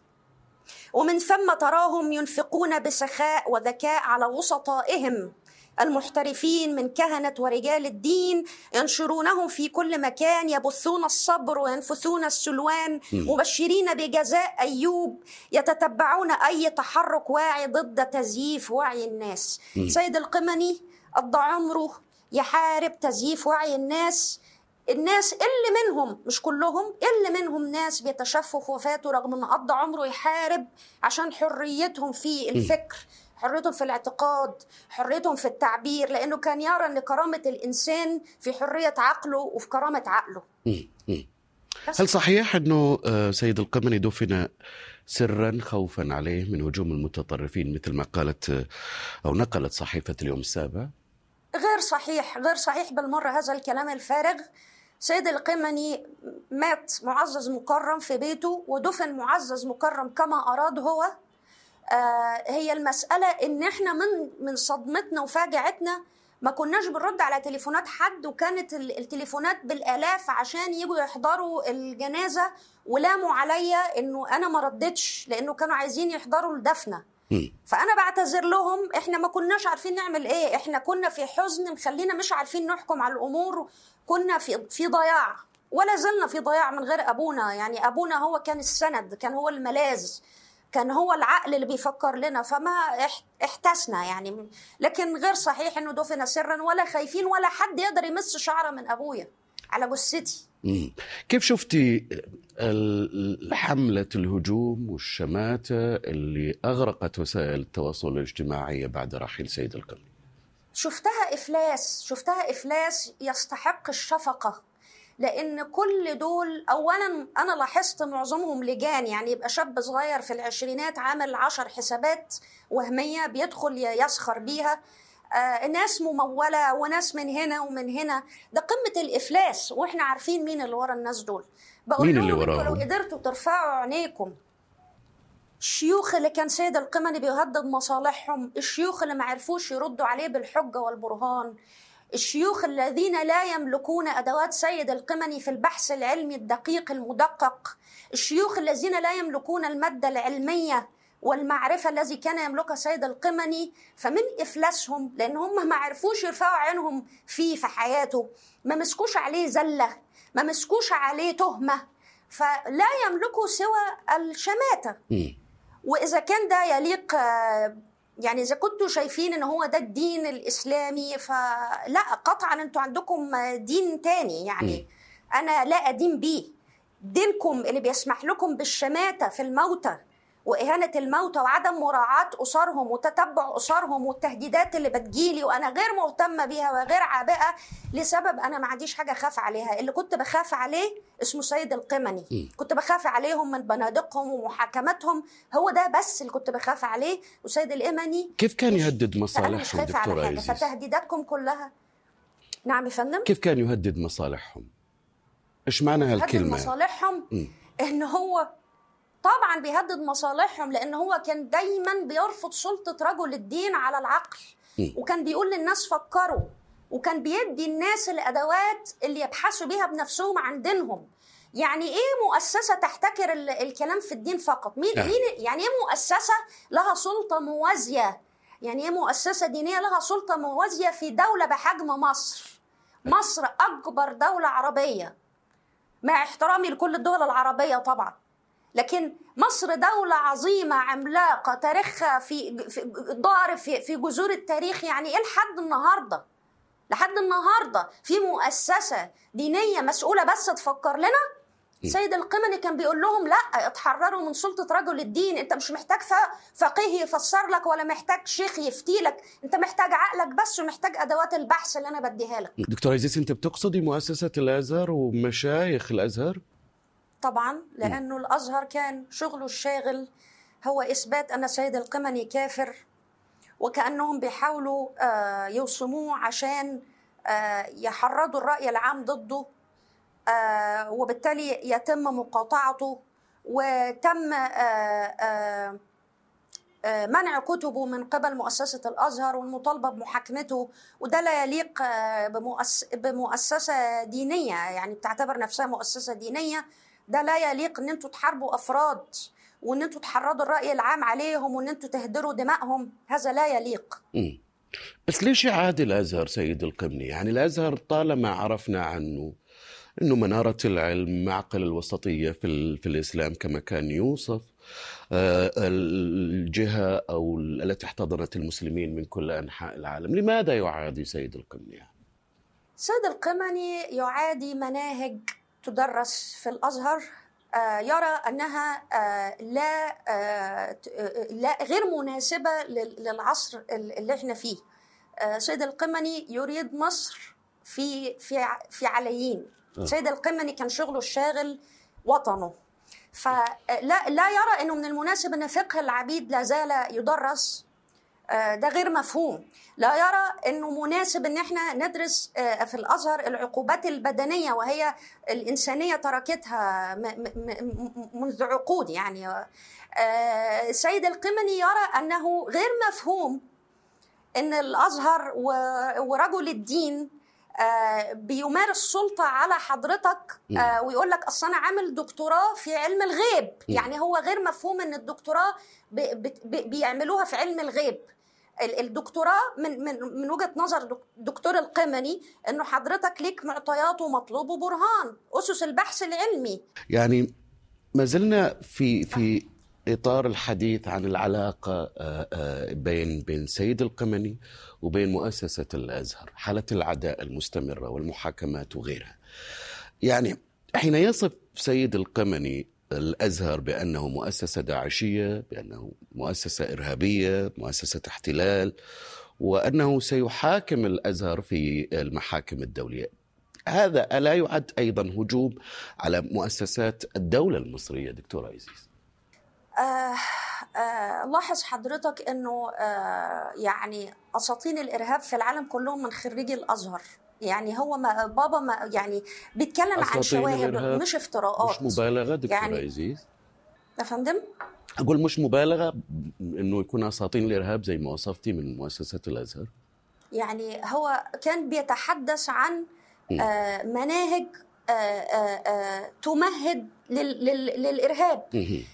ومن 0.93 1.19
ثم 1.19 1.53
تراهم 1.53 2.11
ينفقون 2.11 2.79
بسخاء 2.79 3.51
وذكاء 3.51 4.01
على 4.03 4.25
وسطائهم. 4.25 5.31
المحترفين 5.79 6.75
من 6.75 6.89
كهنة 6.89 7.33
ورجال 7.39 7.85
الدين 7.85 8.43
ينشرونهم 8.75 9.47
في 9.47 9.67
كل 9.69 10.01
مكان 10.01 10.49
يبثون 10.49 11.03
الصبر 11.05 11.57
وينفثون 11.59 12.25
السلوان 12.25 12.99
مبشرين 13.13 13.93
بجزاء 13.93 14.55
أيوب 14.59 15.23
يتتبعون 15.51 16.31
أي 16.31 16.69
تحرك 16.69 17.29
واعي 17.29 17.67
ضد 17.67 18.05
تزييف 18.05 18.71
وعي 18.71 19.05
الناس. 19.05 19.59
سيد 19.87 20.15
القمني 20.15 20.81
قضى 21.15 21.37
عمره 21.37 22.01
يحارب 22.31 22.99
تزييف 22.99 23.47
وعي 23.47 23.75
الناس. 23.75 24.39
الناس 24.89 25.33
اللي 25.33 25.79
منهم 25.91 26.21
مش 26.25 26.41
كلهم 26.41 26.93
اللي 27.03 27.39
منهم 27.41 27.67
ناس 27.67 28.01
بيتشفوا 28.01 28.61
وفاته 28.67 29.11
رغم 29.11 29.33
إن 29.33 29.45
قضى 29.45 29.73
عمره 29.73 30.05
يحارب 30.05 30.67
عشان 31.03 31.33
حريتهم 31.33 32.11
في 32.11 32.49
الفكر. 32.49 32.97
حريتهم 33.37 33.71
في 33.73 33.83
الاعتقاد 33.83 34.53
حريتهم 34.89 35.35
في 35.35 35.45
التعبير 35.45 36.09
لأنه 36.09 36.37
كان 36.37 36.61
يرى 36.61 36.85
إن 36.85 36.99
كرامة 36.99 37.41
الإنسان 37.45 38.21
في 38.39 38.53
حرية 38.53 38.93
عقله 38.97 39.37
وفي 39.37 39.67
كرامة 39.69 40.03
عقله. 40.07 40.41
هل 41.99 42.09
صحيح 42.09 42.55
أنه 42.55 42.99
آه، 43.05 43.31
سيد 43.31 43.59
القمني 43.59 43.97
دفن 43.99 44.47
سرا 45.05 45.57
خوفا 45.61 46.13
عليه 46.13 46.51
من 46.51 46.61
هجوم 46.61 46.91
المتطرفين 46.91 47.73
مثل 47.73 47.93
ما 47.93 48.03
قالت 48.03 48.49
آه، 48.49 48.65
أو 49.25 49.35
نقلت 49.35 49.71
صحيفة 49.71 50.15
اليوم 50.21 50.39
السابع؟ 50.39 50.87
غير 51.55 51.79
صحيح 51.79 52.37
غير 52.37 52.55
صحيح 52.55 52.93
بالمرة 52.93 53.29
هذا 53.29 53.53
الكلام 53.53 53.89
الفارغ. 53.89 54.41
سيد 54.99 55.27
القمني 55.27 56.03
مات 56.51 56.93
معزز 57.03 57.49
مكرم 57.49 57.99
في 57.99 58.17
بيته 58.17 58.63
ودفن 58.67 59.15
معزز 59.17 59.65
مكرم 59.65 60.09
كما 60.09 60.53
أراد 60.53 60.79
هو. 60.79 61.03
هي 62.47 62.73
المسألة 62.73 63.27
إن 63.27 63.63
إحنا 63.63 63.93
من 63.93 64.29
من 64.39 64.55
صدمتنا 64.55 65.21
وفاجعتنا 65.21 66.03
ما 66.41 66.51
كناش 66.51 66.87
بنرد 66.87 67.21
على 67.21 67.41
تليفونات 67.41 67.87
حد 67.87 68.25
وكانت 68.25 68.73
ال- 68.73 68.97
التليفونات 68.97 69.65
بالآلاف 69.65 70.29
عشان 70.29 70.73
يجوا 70.73 70.97
يحضروا 70.97 71.69
الجنازة 71.71 72.51
ولاموا 72.85 73.33
عليا 73.33 73.99
إنه 73.99 74.27
أنا 74.35 74.47
ما 74.47 74.59
ردتش 74.59 75.25
لأنه 75.29 75.53
كانوا 75.53 75.75
عايزين 75.75 76.11
يحضروا 76.11 76.55
الدفنة. 76.55 77.03
مم. 77.31 77.53
فأنا 77.67 77.95
بعتذر 77.95 78.41
لهم 78.45 78.89
إحنا 78.97 79.17
ما 79.17 79.27
كناش 79.27 79.67
عارفين 79.67 79.95
نعمل 79.95 80.25
إيه. 80.27 80.55
إحنا 80.55 80.79
كنا 80.79 81.09
في 81.09 81.25
حزن 81.25 81.71
مخلينا 81.73 82.13
مش 82.13 82.33
عارفين 82.33 82.67
نحكم 82.67 83.01
على 83.01 83.13
الأمور 83.13 83.69
كنا 84.05 84.37
في 84.37 84.65
في 84.69 84.87
ضياع. 84.87 85.35
ولا 85.71 85.95
زلنا 85.95 86.27
في 86.27 86.39
ضياع 86.39 86.71
من 86.71 86.83
غير 86.83 87.09
أبونا. 87.09 87.53
يعني 87.53 87.87
أبونا 87.87 88.15
هو 88.17 88.39
كان 88.39 88.59
السند 88.59 89.13
كان 89.13 89.33
هو 89.33 89.49
الملاذ. 89.49 90.11
كان 90.71 90.91
هو 90.91 91.13
العقل 91.13 91.55
اللي 91.55 91.65
بيفكر 91.65 92.15
لنا 92.15 92.41
فما 92.41 92.71
اح- 93.05 93.23
احتسنا 93.43 94.05
يعني. 94.05 94.47
لكن 94.79 95.17
غير 95.17 95.33
صحيح 95.33 95.77
إنه 95.77 95.91
دفن 95.91 96.25
سرا 96.25 96.61
ولا 96.61 96.85
خايفين 96.85 97.25
ولا 97.25 97.47
حد 97.49 97.79
يقدر 97.79 98.03
يمس 98.03 98.37
شعره 98.37 98.71
من 98.71 98.91
أبويا 98.91 99.27
على 99.69 99.89
جثتي. 99.89 100.47
كيف 101.29 101.43
شفتي 101.43 102.07
حملة 103.53 104.07
الهجوم 104.15 104.89
والشماتة 104.89 105.95
اللي 105.95 106.59
أغرقت 106.65 107.19
وسائل 107.19 107.59
التواصل 107.59 108.07
الاجتماعي 108.07 108.87
بعد 108.87 109.15
رحيل 109.15 109.49
سيد 109.49 109.75
القمني 109.75 110.11
شفتها 110.73 111.33
إفلاس 111.33 112.03
شفتها 112.07 112.49
إفلاس 112.51 113.13
يستحق 113.21 113.89
الشفقة. 113.89 114.61
لأن 115.19 115.63
كل 115.63 116.17
دول 116.17 116.65
اولا 116.69 117.27
أنا 117.37 117.51
لاحظت 117.51 118.03
معظمهم 118.03 118.63
لجان 118.63 119.07
يعني 119.07 119.31
يبقى 119.31 119.49
شاب 119.49 119.79
صغير 119.81 120.21
في 120.21 120.33
العشرينات 120.33 120.99
عامل 120.99 121.35
عشر 121.35 121.69
حسابات 121.69 122.35
وهمية 122.69 123.25
بيدخل 123.27 123.77
يسخر 123.77 124.39
بيها. 124.39 124.79
آه 125.33 125.67
ناس 125.67 126.01
ممولة 126.01 126.73
وناس 126.73 127.15
من 127.15 127.29
هنا 127.29 127.61
ومن 127.61 127.89
هنا. 127.97 128.23
ده 128.53 128.61
قمة 128.61 129.01
الإفلاس 129.03 129.71
وإحنا 129.71 130.03
عارفين 130.03 130.45
مين 130.45 130.61
اللي 130.61 130.75
ورا 130.75 130.93
الناس 130.93 131.21
دول. 131.21 131.45
بقول 131.87 132.07
مين 132.07 132.17
اللي 132.17 132.33
وراهم؟ 132.33 132.61
لو 132.75 132.81
قدرتوا 132.81 133.17
ترفعوا 133.17 133.71
عينيكم 133.71 134.33
الشيوخ 135.59 136.15
اللي 136.15 136.29
كان 136.29 136.49
سيد 136.49 136.77
القمني 136.77 137.19
بيهدد 137.19 137.65
مصالحهم 137.65 138.51
الشيوخ 138.57 139.03
اللي 139.03 139.13
ما 139.13 139.23
عرفوش 139.23 139.71
يردوا 139.71 140.05
عليه 140.05 140.27
بالحجة 140.27 140.77
والبرهان 140.79 141.55
الشيوخ 142.13 142.63
الذين 142.65 143.21
لا 143.27 143.43
يملكون 143.43 144.07
أدوات 144.07 144.53
سيد 144.53 144.89
القمني 144.89 145.39
في 145.39 145.49
البحث 145.49 145.91
العلمي 145.91 146.35
الدقيق 146.35 146.91
المدقق 146.91 147.77
الشيوخ 148.13 148.57
الذين 148.57 148.99
لا 149.01 149.13
يملكون 149.13 149.65
المادة 149.65 150.07
العلمية 150.07 150.89
والمعرفة 151.21 151.89
الذي 151.89 152.17
كان 152.17 152.39
يملكها 152.39 152.75
سيد 152.75 153.03
القمني 153.03 153.73
فمن 153.95 154.21
إفلاسهم 154.39 155.13
لأن 155.15 155.37
هم 155.37 155.67
ما 155.67 155.75
عرفوش 155.75 156.23
يرفعوا 156.23 156.57
عينهم 156.57 157.05
فيه 157.27 157.55
في 157.55 157.67
حياته 157.67 158.29
ما 158.65 158.75
مسكوش 158.75 159.17
عليه 159.17 159.47
زلة 159.47 159.97
ما 160.35 160.43
مسكوش 160.43 160.91
عليه 160.91 161.37
تهمة 161.37 161.87
فلا 162.29 162.85
يملكوا 163.07 163.47
سوى 163.47 164.17
الشماتة 164.17 164.95
مم. 165.09 165.37
وإذا 165.83 166.19
كان 166.19 166.47
ده 166.47 166.63
يليق 166.63 167.15
آه، 167.15 167.77
يعني 168.19 168.41
إذا 168.41 168.55
كنتوا 168.55 168.87
شايفين 168.87 169.33
إن 169.33 169.43
هو 169.43 169.65
ده 169.65 169.77
الدين 169.77 170.25
الإسلامي 170.25 171.17
فلا 171.17 172.01
قطعا 172.25 172.61
أنتوا 172.61 172.81
عندكم 172.81 173.31
دين 173.55 174.01
تاني. 174.01 174.45
يعني 174.45 174.87
أنا 175.35 175.65
لا 175.65 175.75
أدين 175.75 176.19
بيه. 176.19 176.57
دينكم 177.01 177.59
اللي 177.59 177.79
بيسمح 177.79 178.25
لكم 178.25 178.57
بالشماتة 178.57 179.29
في 179.29 179.41
الموتى 179.41 179.97
وإهانة 180.47 180.91
الموتى 180.95 181.39
وعدم 181.39 181.73
مراعاة 181.79 182.29
أسرهم 182.41 182.91
وتتبع 182.91 183.55
أسرهم 183.57 184.05
والتهديدات 184.05 184.75
اللي 184.75 184.89
بتجيلي 184.89 185.43
وأنا 185.43 185.69
غير 185.69 185.93
مهتمة 185.97 186.45
بيها 186.45 186.71
وغير 186.71 187.01
عابئة 187.01 187.55
لسبب 187.93 188.39
أنا 188.39 188.57
ما 188.57 188.67
عنديش 188.67 188.95
حاجة 188.95 189.11
أخاف 189.11 189.39
عليها. 189.39 189.79
اللي 189.79 189.91
كنت 189.91 190.15
بخاف 190.15 190.53
عليه 190.53 190.95
اسمه 191.21 191.41
سيد 191.41 191.73
القمني. 191.73 192.49
كنت 192.57 192.73
بخاف 192.73 193.07
عليهم 193.07 193.51
من 193.51 193.61
بنادقهم 193.61 194.27
ومحاكماتهم 194.33 195.23
هو 195.55 195.69
ده 195.69 195.87
بس 195.99 196.21
اللي 196.21 196.33
كنت 196.33 196.49
بخاف 196.49 196.85
عليه. 196.85 197.21
وسيد 197.43 197.71
القمني 197.71 198.31
كيف 198.37 198.53
كان 198.53 198.73
يهدد 198.73 199.17
مصالحهم 199.17 199.79
حاجة. 199.79 200.25
عزيز؟ 200.39 200.51
فتهديداتكم 200.51 201.23
كلها. 201.23 201.71
نعم 202.65 202.85
يا 202.85 202.89
فندم؟ 202.89 203.23
كيف 203.23 203.39
كان 203.39 203.57
يهدد 203.57 203.97
مصالحهم؟ 203.97 204.67
إيش 205.67 205.83
معنى 205.83 206.05
بيهدد 206.05 206.21
هالكلمة 206.21 206.55
مصالحهم 206.57 207.27
مم. 207.31 207.47
إن 207.81 208.03
هو 208.03 208.47
طبعا 209.27 209.59
بيهدد 209.59 209.99
مصالحهم 209.99 210.71
لأن 210.71 210.93
هو 210.93 211.21
كان 211.25 211.49
دايما 211.49 211.93
بيرفض 212.03 212.51
سلطة 212.53 212.97
رجل 213.05 213.33
الدين 213.33 213.75
على 213.75 213.97
العقل. 213.97 214.37
وكان 214.97 215.23
بيقول 215.23 215.51
للناس 215.51 215.87
فكروا. 215.89 216.39
وكان 216.91 217.23
بيدي 217.23 217.65
الناس 217.65 218.09
الأدوات 218.09 218.89
اللي 219.03 219.19
يبحثوا 219.19 219.67
بيها 219.67 219.85
بنفسهم 219.85 220.37
عن 220.37 220.61
دينهم. 220.61 221.07
يعني 221.53 221.85
إيه 221.87 222.25
مؤسسة 222.27 222.75
تحتكر 222.75 223.33
ال- 223.33 223.49
الكلام 223.49 223.99
في 223.99 224.11
الدين 224.11 224.37
فقط؟ 224.37 224.77
مين 224.77 224.99
آه. 224.99 225.03
مين 225.03 225.21
يعني 225.37 225.63
إيه 225.63 225.69
مؤسسة 225.85 226.33
لها 226.71 226.93
سلطة 226.93 227.39
موازية؟ 227.39 228.21
يعني 228.61 228.83
إيه 228.83 228.89
مؤسسة 228.89 229.47
دينية 229.47 229.79
لها 229.79 229.99
سلطة 229.99 230.35
موازية 230.35 230.89
في 230.89 231.09
دولة 231.09 231.45
بحجم 231.45 231.87
مصر؟ 231.87 232.59
مصر 233.05 233.45
أكبر 233.45 234.13
دولة 234.13 234.47
عربية. 234.47 235.15
مع 236.03 236.23
احترامي 236.23 236.67
لكل 236.69 236.95
الدول 236.95 237.23
العربية 237.23 237.77
طبعا. 237.77 238.13
لكن 238.77 239.13
مصر 239.37 239.67
دولة 239.67 240.15
عظيمة 240.15 240.75
عملاقة 240.75 241.53
تاريخها 241.53 242.19
في 242.19 242.57
في 242.69 242.81
ضارب 243.11 243.57
في, 243.57 243.81
في 243.81 243.95
جذور 243.95 244.31
التاريخ 244.31 244.83
يعني 244.83 245.09
إيه 245.09 245.15
لحد 245.23 245.59
النهارده. 245.59 246.25
لحد 246.91 247.17
النهارده 247.17 247.89
في 248.03 248.19
مؤسسة 248.19 249.09
دينية 249.33 249.81
مسؤولة 249.81 250.23
بس 250.23 250.45
تفكر 250.45 250.97
لنا؟ 250.97 251.37
سيد 251.85 252.13
القمني 252.13 252.57
كان 252.57 252.77
بيقول 252.77 253.01
لهم 253.01 253.27
لا 253.27 253.67
اتحرروا 253.67 254.21
من 254.21 254.33
سلطة 254.33 254.75
رجل 254.75 254.99
الدين 254.99 255.37
انت 255.37 255.53
مش 255.53 255.71
محتاج 255.71 255.99
فقيه 256.55 257.01
يفسر 257.01 257.47
لك 257.47 257.65
ولا 257.67 257.83
محتاج 257.83 258.27
شيخ 258.27 258.59
يفتي 258.59 258.97
لك 259.01 259.17
انت 259.43 259.55
محتاج 259.55 259.89
عقلك 259.93 260.35
بس 260.41 260.59
ومحتاج 260.59 260.97
أدوات 260.97 261.33
البحث 261.33 261.77
اللي 261.77 261.87
أنا 261.87 261.99
بديها 262.09 262.41
لك. 262.41 262.51
دكتور 262.57 262.93
عزيز 262.93 263.17
انت 263.17 263.31
بتقصدي 263.31 263.81
مؤسسة 263.81 264.31
الأزهر 264.37 264.91
ومشايخ 264.91 265.91
الأزهر؟ 265.91 266.39
طبعا 267.21 267.61
لأنه 267.75 268.17
الأزهر 268.17 268.63
كان 268.63 269.05
شغله 269.09 269.45
الشاغل. 269.45 270.07
هو 270.67 270.81
إثبات 270.81 271.31
أن 271.31 271.47
سيد 271.47 271.75
القمني 271.75 272.25
كافر 272.25 272.85
وكأنهم 273.59 274.19
بيحاولوا 274.19 274.89
آه، 274.99 275.47
يوصموه 275.47 276.17
عشان 276.17 276.81
آه، 277.27 277.65
يحرضوا 277.75 278.39
الرأي 278.39 278.69
العام 278.69 279.05
ضده 279.05 279.45
آه، 280.27 280.91
وبالتالي 280.91 281.69
يتم 281.69 282.03
مقاطعته. 282.03 282.99
وتم 283.45 284.29
منع 286.85 287.39
كتبه 287.39 287.85
من 287.85 288.03
قبل 288.03 288.35
مؤسسة 288.35 288.81
الأزهر 288.85 289.35
والمطالبة 289.35 289.89
بمحاكمته. 289.89 290.69
وده 290.99 291.21
لا 291.21 291.43
يليق 291.43 291.83
بمؤسسة 292.93 294.03
دينية 294.03 294.55
يعني 294.55 294.93
بتعتبر 294.93 295.37
نفسها 295.39 295.65
مؤسسة 295.65 296.13
دينية. 296.13 296.65
ده 297.07 297.21
لا 297.21 297.51
يليق 297.51 297.79
إن 297.79 297.89
أنتوا 297.89 298.09
تحاربوا 298.09 298.55
أفراد 298.55 299.05
وإن 299.61 299.83
أنتوا 299.83 300.01
تحرضوا 300.01 300.45
الرأي 300.45 300.71
العام 300.71 301.03
عليهم 301.03 301.55
وإن 301.55 301.69
أنتوا 301.69 301.89
تهدروا 301.89 302.33
دمائهم. 302.33 302.91
هذا 303.07 303.33
لا 303.33 303.57
يليق. 303.57 304.01
بس 305.07 305.23
ليش 305.23 305.45
يعادي 305.45 305.83
الأزهر 305.83 306.27
سيد 306.27 306.63
القمني؟ 306.63 307.05
يعني 307.05 307.29
الأزهر 307.29 307.77
طالما 307.77 308.29
عرفنا 308.29 308.81
عنه 308.85 309.33
إنه 310.01 310.15
منارة 310.15 310.57
العلم 310.65 311.25
معقل 311.25 311.63
الوسطية 311.63 312.31
في, 312.31 312.77
في 312.77 312.89
الإسلام 312.89 313.33
كما 313.33 313.59
كان 313.59 313.91
يوصف 313.91 314.41
آه، 315.11 315.51
الجهة 315.57 317.01
أو 317.09 317.39
التي 317.39 317.85
احتضنت 317.85 318.35
المسلمين 318.35 318.95
من 318.95 319.05
كل 319.05 319.31
أنحاء 319.31 319.75
العالم. 319.75 320.15
لماذا 320.15 320.57
يعادي 320.57 321.05
سيد 321.05 321.35
القمني؟ 321.35 321.79
سيد 322.75 323.05
القمني 323.05 323.81
يعادي 323.81 324.53
مناهج 324.55 325.19
تدرس 325.63 326.35
في 326.43 326.49
الأزهر 326.49 327.03
آه، 327.55 327.79
يرى 327.79 328.21
أنها 328.27 328.83
آه، 328.93 329.37
لا 329.41 329.97
آه، 330.07 330.77
لا 331.29 331.63
غير 331.63 331.85
مناسبة 331.97 332.49
للعصر 332.97 333.61
اللي 333.71 334.13
إحنا 334.13 334.33
فيه. 334.33 334.57
سيد 335.37 335.61
القمني 335.61 336.25
يريد 336.29 336.75
مصر 336.75 337.35
في 337.63 338.19
في 338.19 338.45
في 338.69 338.85
عليين. 338.85 339.51
سيد 339.83 340.07
القمني 340.07 340.51
كان 340.51 340.69
شغله 340.69 340.97
الشاغل 340.97 341.59
وطنه. 342.05 342.53
فلا 343.13 344.09
لا 344.09 344.29
يرى 344.29 344.61
إنه 344.61 344.75
من 344.75 344.85
المناسب 344.85 345.33
إن 345.33 345.47
فقه 345.47 345.79
العبيد 345.79 346.31
لا 346.31 346.43
زال 346.43 346.95
يدرس 346.95 347.65
ده 348.31 348.69
غير 348.69 348.89
مفهوم. 348.89 349.45
لا 349.77 349.95
يرى 349.95 350.33
إنه 350.47 350.81
مناسب 350.81 351.25
إن 351.25 351.37
إحنا 351.37 351.73
ندرس 351.73 352.31
آه، 352.37 352.63
في 352.65 352.73
الأزهر 352.73 353.27
العقوبات 353.27 353.85
البدنية 353.85 354.51
وهي 354.53 354.95
الإنسانية 355.29 355.95
تركتها 355.95 356.95
منذ 358.13 358.43
عقود 358.43 358.89
يعني. 358.89 359.27
آه، 359.97 360.71
سيد 360.71 361.05
القمني 361.05 361.59
يرى 361.59 361.99
أنه 361.99 362.45
غير 362.49 362.69
مفهوم 362.87 363.41
إن 364.37 364.53
الأزهر 364.53 365.33
ورجل 365.97 366.47
الدين 366.47 367.09
بيمارس 368.13 368.77
سلطة 368.77 369.23
على 369.23 369.53
حضرتك 369.53 370.39
ويقول 370.83 371.09
لك 371.09 371.23
أصل 371.23 371.47
أنا 371.47 371.57
عامل 371.57 371.95
دكتوراه 371.95 372.53
في 372.53 372.75
علم 372.75 373.01
الغيب. 373.01 373.53
يعني 373.69 373.99
هو 373.99 374.17
غير 374.17 374.43
مفهوم 374.43 374.81
أن 374.81 374.93
الدكتوراه 374.93 375.55
بيعملوها 376.45 377.25
في 377.25 377.35
علم 377.35 377.59
الغيب. 377.59 377.97
الدكتوراه 378.61 379.41
من 379.57 379.79
من 379.79 379.95
من 380.21 380.31
وجهة 380.31 380.53
نظر 380.57 380.97
دكتور 381.17 381.59
القمني 381.59 382.21
إنه 382.49 382.63
حضرتك 382.63 383.21
ليك 383.21 383.45
معطيات 383.45 384.01
ومطلوب 384.01 384.49
وبرهان 384.49 385.15
أسس 385.33 385.63
البحث 385.63 386.03
العلمي. 386.03 386.61
يعني 386.89 387.33
ما 387.93 388.05
زلنا 388.05 388.59
في 388.61 389.03
في 389.03 389.47
إطار 389.87 390.27
الحديث 390.27 390.87
عن 390.87 391.05
العلاقة 391.05 391.91
آه، 391.97 392.27
آه، 392.33 392.73
بين 392.73 393.21
بين 393.21 393.47
سيد 393.47 393.81
القمني 393.81 394.37
وبين 394.81 395.11
مؤسسة 395.11 395.67
الأزهر 395.73 396.31
حالة 396.35 396.63
العداء 396.71 397.21
المستمرة 397.21 397.89
والمحاكمات 397.89 398.75
وغيرها. 398.75 399.17
يعني 400.01 400.37
حين 400.75 400.95
يصف 400.95 401.31
سيد 401.55 401.95
القمني 401.95 402.67
الأزهر 402.91 403.59
بأنه 403.59 404.07
مؤسسة 404.07 404.61
داعشية 404.61 405.43
بأنه 405.51 405.91
مؤسسة 406.11 406.73
إرهابية 406.73 407.53
مؤسسة 407.57 408.01
احتلال 408.07 408.73
وأنه 409.39 409.99
سيحاكم 409.99 410.85
الأزهر 410.85 411.41
في 411.41 411.87
المحاكم 411.93 412.63
الدولية. 412.63 413.09
هذا 413.67 414.17
ألا 414.17 414.33
يعد 414.33 414.71
أيضا 414.77 415.01
هجوم 415.01 415.55
على 415.99 416.21
مؤسسات 416.21 417.03
الدولة 417.15 417.57
المصرية 417.57 418.11
دكتور 418.11 418.45
عزيز؟ 418.45 418.89
آه 419.79 420.15
آه 420.79 421.25
لاحظ 421.25 421.63
حضرتك 421.63 422.29
إنه 422.29 422.69
آه 422.71 423.51
يعني 423.55 424.13
اساطين 424.35 424.77
الإرهاب 424.77 425.21
في 425.21 425.35
العالم 425.35 425.67
كلهم 425.67 426.03
من 426.03 426.11
خريجي 426.11 426.53
الأزهر. 426.53 427.01
يعني 427.41 427.79
هو 427.79 427.97
ما 427.97 428.25
بابا 428.25 428.59
ما 428.59 428.89
يعني 428.93 429.23
بيتكلم 429.55 429.99
عن 429.99 430.21
شواهد 430.21 430.75
مش 430.75 431.15
افتراءات. 431.15 431.81
مش 431.83 431.93
مبالغة 431.99 432.35
دكتور 432.35 432.57
يعني 432.57 432.77
عزيز؟ 432.77 433.25
يا 433.99 434.03
فندم؟ 434.03 434.41
أقول 434.99 435.21
مش 435.21 435.39
مبالغة 435.39 435.93
إنه 436.41 436.79
يكون 436.79 437.03
اساطين 437.03 437.45
الإرهاب 437.45 437.83
زي 437.83 437.97
ما 437.97 438.11
وصفتي 438.11 438.53
من 438.53 438.77
مؤسسة 438.77 439.19
الأزهر؟ 439.27 439.65
يعني 440.31 440.81
هو 440.85 441.23
كان 441.41 441.69
بيتحدث 441.69 442.49
عن 442.49 442.85
آه 443.41 443.83
مناهج 443.83 444.45
تمهد 446.21 446.89
للإرهاب. 447.09 448.43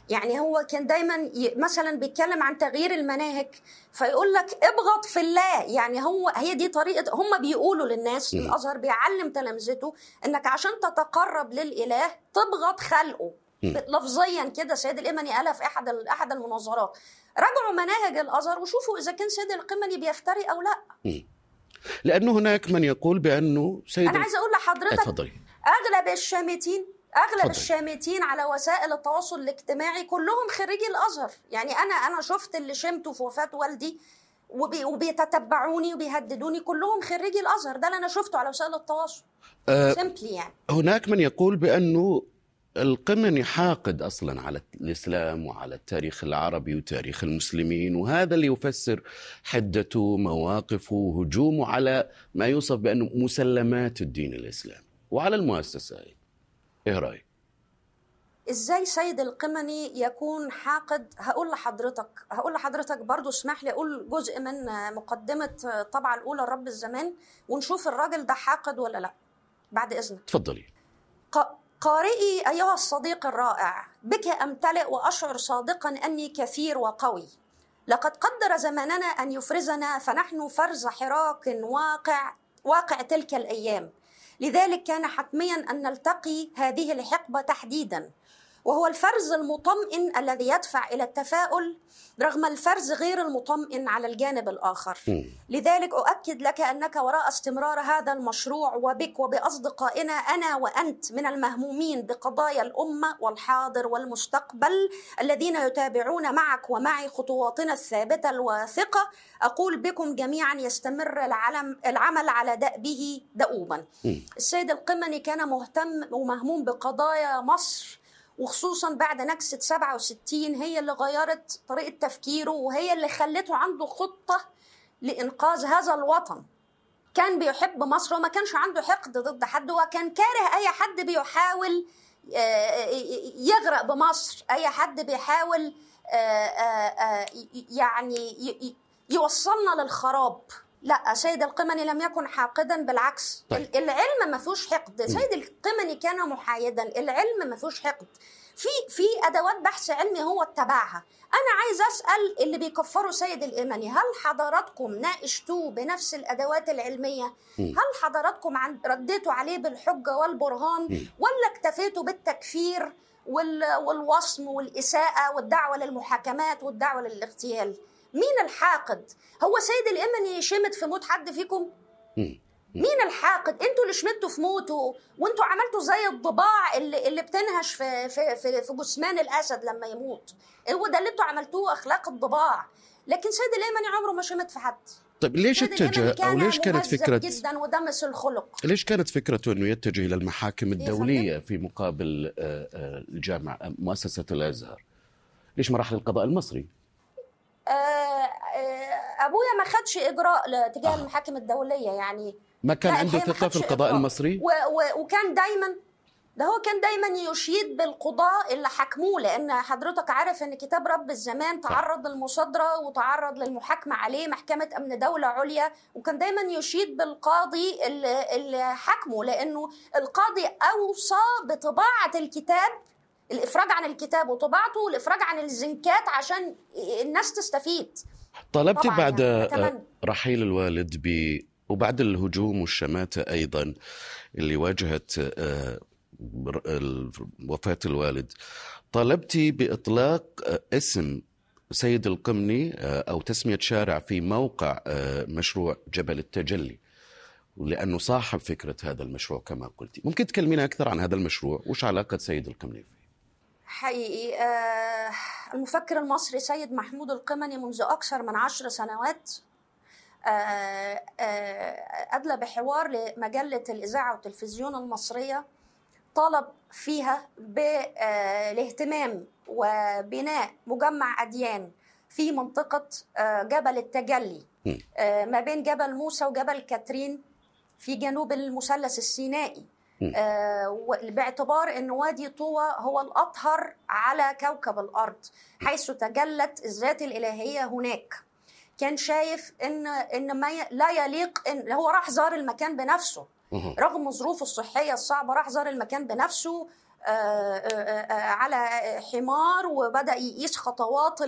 يعني 0.10 0.40
هو 0.40 0.66
كان 0.70 0.88
دايما 0.88 1.32
مثلا 1.56 2.00
بيتكلم 2.00 2.44
عن 2.44 2.58
تغيير 2.58 2.94
المناهج 2.94 3.48
فيقول 3.94 4.34
لك 4.34 4.64
ابغض 4.64 5.06
في 5.06 5.20
الله. 5.20 5.64
يعني 5.64 6.04
هو 6.04 6.30
هي 6.30 6.54
دي 6.56 6.68
طريقة 6.68 7.16
هم 7.16 7.42
بيقولوا 7.42 7.88
للناس 7.88 8.34
الأزهر 8.34 8.78
بيعلم 8.78 9.32
تلامذته 9.32 9.94
إنك 10.26 10.48
عشان 10.48 10.72
تتقرب 10.84 11.54
للإله 11.54 12.06
تبغض 12.34 12.80
خلقه. 12.80 13.32
لفظيا 13.64 14.44
كده 14.44 14.76
سيد 14.76 15.00
الامني 15.00 15.32
قالها 15.32 15.54
في 15.54 15.64
احد 15.64 15.90
أحد 15.90 16.32
المناظرات 16.32 16.98
راجعوا 17.38 17.84
مناهج 17.84 18.18
الأزهر 18.18 18.60
وشوفوا 18.60 18.98
إذا 18.98 19.12
كان 19.12 19.30
سيد 19.30 19.52
القمني 19.52 19.98
بيفتري 19.98 20.44
أو 20.44 20.62
لا. 20.62 20.76
لأنه 22.04 22.32
هناك 22.32 22.72
من 22.72 22.84
يقول 22.84 23.20
بأنه 23.20 23.82
سيد 23.88 24.08
أنا 24.08 24.20
عايز 24.20 24.36
أقول 24.36 24.52
لحضرتك 24.52 24.94
اتفضلي. 24.94 25.32
أغلب 25.67 26.08
الشامتين 26.13 26.86
أغلب 27.17 27.41
فضل. 27.41 27.50
الشامتين 27.50 28.24
على 28.24 28.46
وسائل 28.46 28.93
التواصل 28.93 29.39
الاجتماعي 29.39 30.03
كلهم 30.03 30.48
خريجي 30.50 30.88
الأزهر. 30.89 31.32
يعني 31.51 31.72
أنا 31.72 31.93
أنا 31.93 32.22
شفت 32.22 32.55
اللي 32.55 32.74
شمته 32.75 33.13
في 33.13 33.24
وفاة 33.24 33.50
والدي 33.53 34.00
وبي 34.50 34.86
وبيتتبعوني 34.86 35.93
وبيهددوني 35.93 36.60
كلهم 36.60 37.01
خريجي 37.03 37.39
الأزهر. 37.39 37.77
ده 37.77 37.88
اللي 37.88 37.98
أنا 37.98 38.08
شفته 38.08 38.38
على 38.38 38.50
وسائل 38.50 38.75
التواصل. 38.75 39.24
أه 39.70 40.13
يعني. 40.22 40.53
هناك 40.70 41.10
من 41.10 41.20
يقول 41.20 41.55
بأنه 41.55 42.24
القمني 42.77 43.43
حاقد 43.43 44.01
أصلا 44.01 44.41
على 44.41 44.62
الإسلام 44.82 45.46
وعلى 45.46 45.75
التاريخ 45.75 46.24
العربي 46.24 46.75
وتاريخ 46.75 47.24
المسلمين 47.24 47.96
وهذا 47.96 48.36
اللي 48.36 48.48
يفسر 48.48 49.03
حدته 49.43 50.17
مواقفه 50.17 51.15
هجومه 51.20 51.67
على 51.67 52.10
ما 52.36 52.48
يوصف 52.48 52.75
بأنه 52.75 53.10
مسلمات 53.15 54.01
الدين 54.01 54.34
الإسلامي. 54.34 54.83
وعلى 55.13 55.36
المؤسسة. 55.36 56.05
إيه 56.88 57.00
رأيك؟ 57.00 57.25
إزاي 58.50 58.86
سيد 58.86 59.20
القمني 59.20 60.00
يكون 60.00 60.51
حاقد؟ 60.51 61.13
هقول 61.17 61.51
لحضرتك 61.51 62.25
هقول 62.32 62.53
لحضرتك 62.53 62.98
برضو 62.98 63.29
اسمح 63.29 63.63
لي 63.63 63.72
أقول 63.72 64.10
جزء 64.10 64.39
من 64.39 64.65
مقدمة 64.93 65.55
الطبعه 65.65 66.15
الأولى 66.15 66.46
رب 66.46 66.67
الزمان 66.67 67.15
ونشوف 67.50 67.88
الراجل 67.88 68.25
ده 68.25 68.34
حاقد 68.34 68.79
ولا 68.79 68.98
لأ 68.98 69.13
بعد 69.72 69.93
إذنك. 69.93 70.24
تفضلي. 70.27 70.65
قارئي 71.82 72.48
أيها 72.48 72.74
الصديق 72.74 73.25
الرائع 73.25 73.88
بك 74.03 74.27
أمتلئ 74.27 74.91
وأشعر 74.91 75.38
صادقا 75.38 75.89
أني 75.89 76.29
كثير 76.29 76.77
وقوي. 76.77 77.27
لقد 77.88 78.17
قدر 78.17 78.58
زماننا 78.58 79.05
أن 79.05 79.32
يفرزنا 79.32 80.00
فنحن 80.00 80.48
فرز 80.48 80.88
حراك 80.88 81.48
واقع 81.62 82.34
واقع 82.63 83.01
تلك 83.01 83.34
الأيام. 83.34 83.91
لذلك 84.44 84.84
كان 84.84 85.08
حتميا 85.08 85.56
أن 85.72 85.82
نلتقي 85.82 86.50
هذه 86.56 86.92
الحقبة 86.92 87.42
تحديدا. 87.42 88.12
وهو 88.65 88.88
الفرز 88.88 89.32
المطمئن 89.32 90.17
الذي 90.17 90.48
يدفع 90.48 90.88
إلى 90.89 91.03
التفاؤل 91.03 91.77
رغم 92.22 92.46
الفرز 92.46 92.91
غير 92.91 93.22
المطمئن 93.22 93.88
على 93.89 94.08
الجانب 94.08 94.50
الآخر. 94.50 94.98
لذلك 95.50 95.93
أؤكد 95.93 96.41
لك 96.41 96.62
أنك 96.62 96.96
وراء 96.96 97.27
استمرار 97.27 97.79
هذا 97.79 98.13
المشروع 98.13 98.75
وبك 98.75 99.20
وبأصدقائنا 99.20 100.13
أنا 100.13 100.55
وأنت 100.55 101.12
من 101.12 101.25
المهمومين 101.25 102.05
بقضايا 102.05 102.62
الأمة 102.62 103.17
والحاضر 103.20 103.88
والمستقبل 103.88 104.89
الذين 105.22 105.55
يتابعون 105.55 106.36
معك 106.36 106.70
ومعي 106.70 107.10
خطواتنا 107.10 107.74
الثابتة 107.74 108.29
الواثقة. 108.29 109.10
أقول 109.41 109.77
بكم 109.77 110.15
جميعا 110.15 110.55
يستمر 110.55 111.25
العلم 111.25 111.79
العمل 111.86 112.29
على 112.29 112.55
دأبه 112.55 113.22
دؤوبا. 113.36 113.86
السيد 114.38 114.72
القمني 114.72 115.20
كان 115.20 115.50
مهتم 115.50 116.01
ومهموم 116.12 116.63
بقضايا 116.63 117.41
مصر 117.41 118.02
وخصوصا 118.38 118.94
بعد 118.94 119.22
نكسة 119.22 119.60
67 119.60 120.56
هي 120.56 120.80
اللي 120.80 120.92
غيرت 120.92 121.60
طريقة 121.68 122.08
تفكيره 122.08 122.52
وهي 122.52 122.94
اللي 122.94 123.10
خلته 123.10 123.56
عنده 123.56 123.86
خطة 123.86 124.46
لإنقاذ 125.02 125.66
هذا 125.66 125.94
الوطن. 125.94 126.44
كان 127.13 127.40
بيحب 127.40 127.84
مصر 127.84 128.16
وما 128.16 128.28
كانش 128.28 128.56
عنده 128.56 128.82
حقد 128.82 129.18
ضد 129.18 129.44
حد 129.44 129.72
وكان 129.72 130.13
كاره 130.13 130.56
أي 130.56 130.68
حد 130.68 131.02
بيحاول 131.02 131.88
يغرق 133.36 133.82
بمصر. 133.82 134.46
أي 134.52 134.68
حد 134.68 135.02
بيحاول 135.02 135.75
يعني 137.70 138.74
يوصلنا 139.10 139.82
للخراب. 139.82 140.42
لا 140.84 141.13
سيد 141.13 141.44
القمني 141.44 141.86
لم 141.86 142.02
يكن 142.02 142.28
حاقدا 142.28 142.82
بالعكس. 142.86 143.46
طيب. 143.50 143.75
العلم 143.75 144.32
ما 144.32 144.38
فيهوش 144.38 144.68
حقد. 144.68 145.02
سيد 145.02 145.34
القمني 145.34 145.96
كان 145.96 146.30
محايدا. 146.30 146.84
العلم 146.84 147.50
ما 147.50 147.56
فيهوش 147.56 147.82
حقد. 147.82 148.08
في 148.56 148.70
في 148.90 149.04
أدوات 149.24 149.58
بحث 149.62 149.90
علمي 149.90 150.24
هو 150.24 150.44
اتبعها. 150.44 151.04
أنا 151.34 151.62
عايز 151.63 151.82
أسأل 151.82 152.44
اللي 152.44 152.58
بيكفروا 152.58 153.12
سيد 153.12 153.44
الامني 153.44 153.90
هل 153.90 154.04
حضراتكم 154.24 154.92
ناقشتوه 154.92 155.72
بنفس 155.72 156.13
الأدوات 156.16 156.70
العلمية؟ 156.70 157.34
هل 157.60 158.02
حضراتكم 158.04 158.58
رديتوا 158.86 159.34
عليه 159.34 159.58
بالحجة 159.58 160.18
والبرهان؟ 160.18 161.08
ولا 161.20 161.48
اكتفيتوا 161.56 162.04
بالتكفير 162.04 162.94
والوصم 163.25 164.48
والإساءة 164.48 165.36
والدعوة 165.36 165.78
للمحاكمات 165.78 166.63
والدعوة 166.63 167.02
للاغتيال؟ 167.02 167.78
مين 168.13 168.46
الحاقد؟ 168.46 169.12
هو 169.43 169.53
سيد 169.60 169.98
الامني 169.98 170.41
شمت 170.41 170.75
في 170.75 170.86
موت 170.86 171.03
حد 171.03 171.32
فيكم؟ 171.32 171.70
مين 172.75 173.01
الحاقد؟ 173.05 173.53
أنتوا 173.53 173.84
اللي 173.84 173.93
شمتوا 173.93 174.29
في 174.29 174.41
موته 174.41 174.96
وانتوا 175.20 175.46
عملتوا 175.46 175.79
زي 175.79 176.08
الضباع 176.15 176.77
اللي 176.77 177.08
اللي 177.08 177.22
بتنهش 177.22 177.74
في 177.74 178.10
في 178.10 178.36
في, 178.36 178.62
في 178.62 178.74
جثمان 178.74 179.20
الأسد 179.20 179.63
لما 179.63 179.88
يموت. 179.88 180.34
هو 180.72 180.88
ده 180.88 181.00
اللي 181.00 181.10
أنتوا 181.10 181.25
عملتوه 181.25 181.74
أخلاق 181.74 182.10
الضباع. 182.10 182.65
لكن 183.08 183.32
سيد 183.32 183.51
اليمني 183.53 183.98
عمره 183.98 184.12
ما 184.12 184.22
شمت 184.22 184.51
في 184.51 184.60
حد. 184.60 184.77
طيب 185.22 185.36
ليش 185.36 185.63
اتجه 185.63 186.15
أو 186.25 186.38
ليش 186.38 186.60
كانت 186.60 186.86
فكره 186.86 187.17
جدا 187.17 187.58
ودمس 187.58 188.03
الخلق. 188.03 188.65
ليش 188.65 188.86
كانت 188.86 189.10
فكرته 189.10 189.51
إنه 189.51 189.67
يتجه 189.67 190.05
إلى 190.05 190.15
المحاكم 190.15 190.72
الدولية 190.72 191.39
في 191.39 191.58
مقابل 191.58 192.34
الجامعة 192.38 193.60
مؤسسة 193.62 194.25
الأزهر؟ 194.32 194.84
ليش 195.58 195.72
ما 195.72 195.77
راح 195.77 195.93
للقضاء 195.93 196.25
المصري؟ 196.25 196.65
أبويا 199.25 199.53
ما 199.58 199.63
خدش 199.63 199.98
إجراء 199.98 200.68
تجاه 200.68 200.89
آه. 200.89 200.96
المحاكم 200.96 201.38
الدولية 201.38 201.89
يعني 201.92 202.36
ما 202.63 202.74
كان 202.74 202.94
عنده 202.94 203.20
ثقة 203.20 203.50
في 203.50 203.56
القضاء 203.56 203.88
إجراء. 203.88 203.92
المصري 204.00 204.39
و 204.44 204.50
و 204.50 205.01
وكان 205.01 205.34
دايما 205.34 205.75
ده 206.38 206.46
هو 206.46 206.62
كان 206.62 206.81
دايما 206.81 207.07
يشيد 207.31 207.77
بالقضاء 207.77 208.53
اللي 208.53 208.70
حكموه 208.70 209.22
لأن 209.22 209.51
حضرتك 209.51 210.09
عارف 210.09 210.44
إن 210.44 210.53
كتاب 210.53 210.88
رب 210.88 211.12
الزمان 211.12 211.62
تعرض 211.62 212.07
للمصادرة 212.07 212.79
وتعرض 212.79 213.38
للمحاكمة 213.38 213.96
عليه 213.96 214.27
محكمة 214.27 214.70
أمن 214.77 215.00
دولة 215.00 215.27
عليا 215.27 215.72
وكان 215.96 216.18
دايما 216.18 216.42
يشيد 216.42 216.98
بالقاضي 216.98 217.86
اللي, 217.86 218.36
اللي 218.36 218.75
حكمه 218.75 219.24
لأنه 219.24 219.70
القاضي 219.96 220.46
أوصى 220.46 221.16
بطباعة 221.46 222.12
الكتاب 222.16 222.72
الإفراج 223.31 223.68
عن 223.72 223.86
الكتاب 223.86 224.29
وطباعته 224.29 224.79
والإفراج 224.79 225.20
عن 225.22 225.40
الزنكات 225.40 226.09
عشان 226.09 226.55
الناس 227.01 227.33
تستفيد 227.33 228.00
طلبتي 228.53 228.87
بعد 228.87 229.20
يعني 229.20 229.79
رحيل 230.05 230.42
الوالد 230.42 230.96
ب 231.03 231.39
وبعد 231.70 232.01
الهجوم 232.01 232.61
والشماتة 232.61 233.22
أيضا 233.22 233.74
اللي 234.37 234.55
واجهت 234.55 235.11
وفاة 237.48 237.79
الوالد. 237.85 238.31
طلبتي 238.92 239.51
بإطلاق 239.51 240.25
اسم 240.74 241.22
سيد 241.72 242.07
القمني 242.07 242.74
أو 242.79 243.22
تسمية 243.22 243.57
شارع 243.61 244.00
في 244.00 244.22
موقع 244.22 244.79
مشروع 245.27 245.77
جبل 245.94 246.20
التجلي 246.20 246.79
لأنه 247.57 247.98
صاحب 247.98 248.39
فكرة 248.39 248.75
هذا 248.83 249.03
المشروع 249.03 249.39
كما 249.46 249.70
قلتي 249.77 250.01
ممكن 250.05 250.27
تكلمينا 250.27 250.63
أكثر 250.63 250.89
عن 250.89 251.00
هذا 251.00 251.16
المشروع؟ 251.16 251.63
وش 251.66 251.83
علاقة 251.83 252.18
سيد 252.18 252.48
القمني 252.48 252.83
فيه؟ 252.83 253.02
حقيقي. 253.66 254.40
آه 254.44 255.12
المفكر 255.54 255.98
المصري 256.00 256.40
سيد 256.40 256.74
محمود 256.74 257.12
القمني 257.12 257.58
منذ 257.58 257.82
أكثر 257.82 258.24
من 258.24 258.36
عشر 258.36 258.70
سنوات 258.70 259.32
آه 260.26 261.04
آه 261.20 262.16
أدلى 262.16 262.38
بحوار 262.38 262.88
لمجلة 262.88 263.64
الإذاعة 263.70 264.12
والتلفزيون 264.14 264.76
المصرية 264.76 265.46
طالب 266.16 266.46
فيها 266.72 267.28
بالاهتمام 267.38 269.26
وبناء 269.48 270.54
مجمع 270.68 271.24
أديان 271.24 271.72
في 272.10 272.32
منطقة 272.32 272.88
جبل 273.44 273.78
التجلي 273.78 274.46
ما 275.26 275.40
بين 275.40 275.64
جبل 275.64 275.94
موسى 275.96 276.26
وجبل 276.26 276.60
كاترين 276.60 277.24
في 277.80 277.96
جنوب 277.96 278.32
المثلث 278.34 278.98
السينائي. 278.98 279.60
آه 279.60 279.73
باعتبار 281.03 281.77
إن 281.77 281.92
وادي 281.92 282.29
طوى 282.29 282.66
هو 282.77 283.01
الأطهر 283.01 283.75
على 283.90 284.38
كوكب 284.40 284.79
الأرض 284.79 285.25
حيث 285.62 285.92
تجلت 285.92 286.66
الذات 286.66 287.01
الإلهية 287.01 287.66
هناك. 287.66 288.14
كان 288.77 288.98
شايف 288.98 289.53
إن 289.64 289.88
إن 289.88 290.40
ما 290.40 290.51
ي... 290.51 290.68
لا 290.72 290.90
يليق 290.92 291.48
إن 291.50 291.72
هو 291.72 291.90
راح 291.90 292.10
زار 292.10 292.34
المكان 292.34 292.77
بنفسه. 292.77 293.25
رغم 293.79 294.12
ظروفه 294.12 294.44
الصحية 294.44 294.94
الصعبة 294.94 295.34
راح 295.34 295.50
زار 295.50 295.68
المكان 295.70 296.08
بنفسه 296.08 296.68
على 298.09 298.66
حمار 299.11 299.68
وبدأ 299.68 300.16
يقيس 300.16 300.57
خطوات 300.57 301.20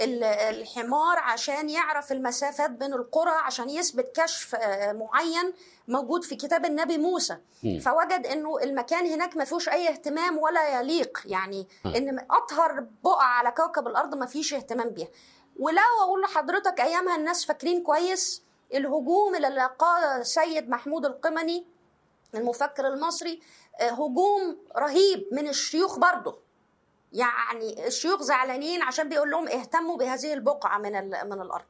الحمار 0.00 1.18
عشان 1.18 1.68
يعرف 1.70 2.12
المسافات 2.12 2.70
بين 2.70 2.94
القرى 2.94 3.30
عشان 3.30 3.70
يثبت 3.70 4.20
كشف 4.20 4.56
معين 4.92 5.52
موجود 5.88 6.24
في 6.24 6.36
كتاب 6.36 6.64
النبي 6.64 6.98
موسى 6.98 7.36
م. 7.62 7.78
فوجد 7.78 8.26
إنه 8.26 8.58
المكان 8.58 9.06
هناك 9.06 9.36
ما 9.36 9.44
فيهوش 9.44 9.68
أي 9.68 9.88
اهتمام 9.88 10.38
ولا 10.38 10.80
يليق 10.80 11.18
يعني 11.26 11.68
م. 11.84 11.88
إن 11.88 12.26
أطهر 12.30 12.86
بقعه 13.04 13.24
على 13.26 13.50
كوكب 13.50 13.86
الأرض 13.86 14.14
ما 14.14 14.26
فيش 14.26 14.54
اهتمام 14.54 14.88
بيها 14.88 15.08
ولو 15.60 15.78
أقول 16.02 16.22
لحضرتك 16.22 16.80
أيامها 16.80 17.16
الناس 17.16 17.44
فاكرين 17.44 17.82
كويس 17.82 18.42
الهجوم 18.74 19.34
اللي 19.34 19.48
لقاه 19.48 20.22
سيد 20.22 20.68
محمود 20.70 21.06
القمني 21.06 21.66
المفكر 22.36 22.86
المصري 22.86 23.42
هجوم 23.80 24.58
رهيب 24.76 25.28
من 25.32 25.48
الشيوخ 25.48 25.98
برضه. 25.98 26.38
يعني 27.12 27.86
الشيوخ 27.86 28.22
زعلانين 28.22 28.82
عشان 28.82 29.08
بيقول 29.08 29.30
لهم 29.30 29.48
اهتموا 29.48 29.96
بهذه 29.96 30.32
البقعة 30.32 30.78
من 30.78 31.10
من 31.10 31.40
الأرض. 31.42 31.64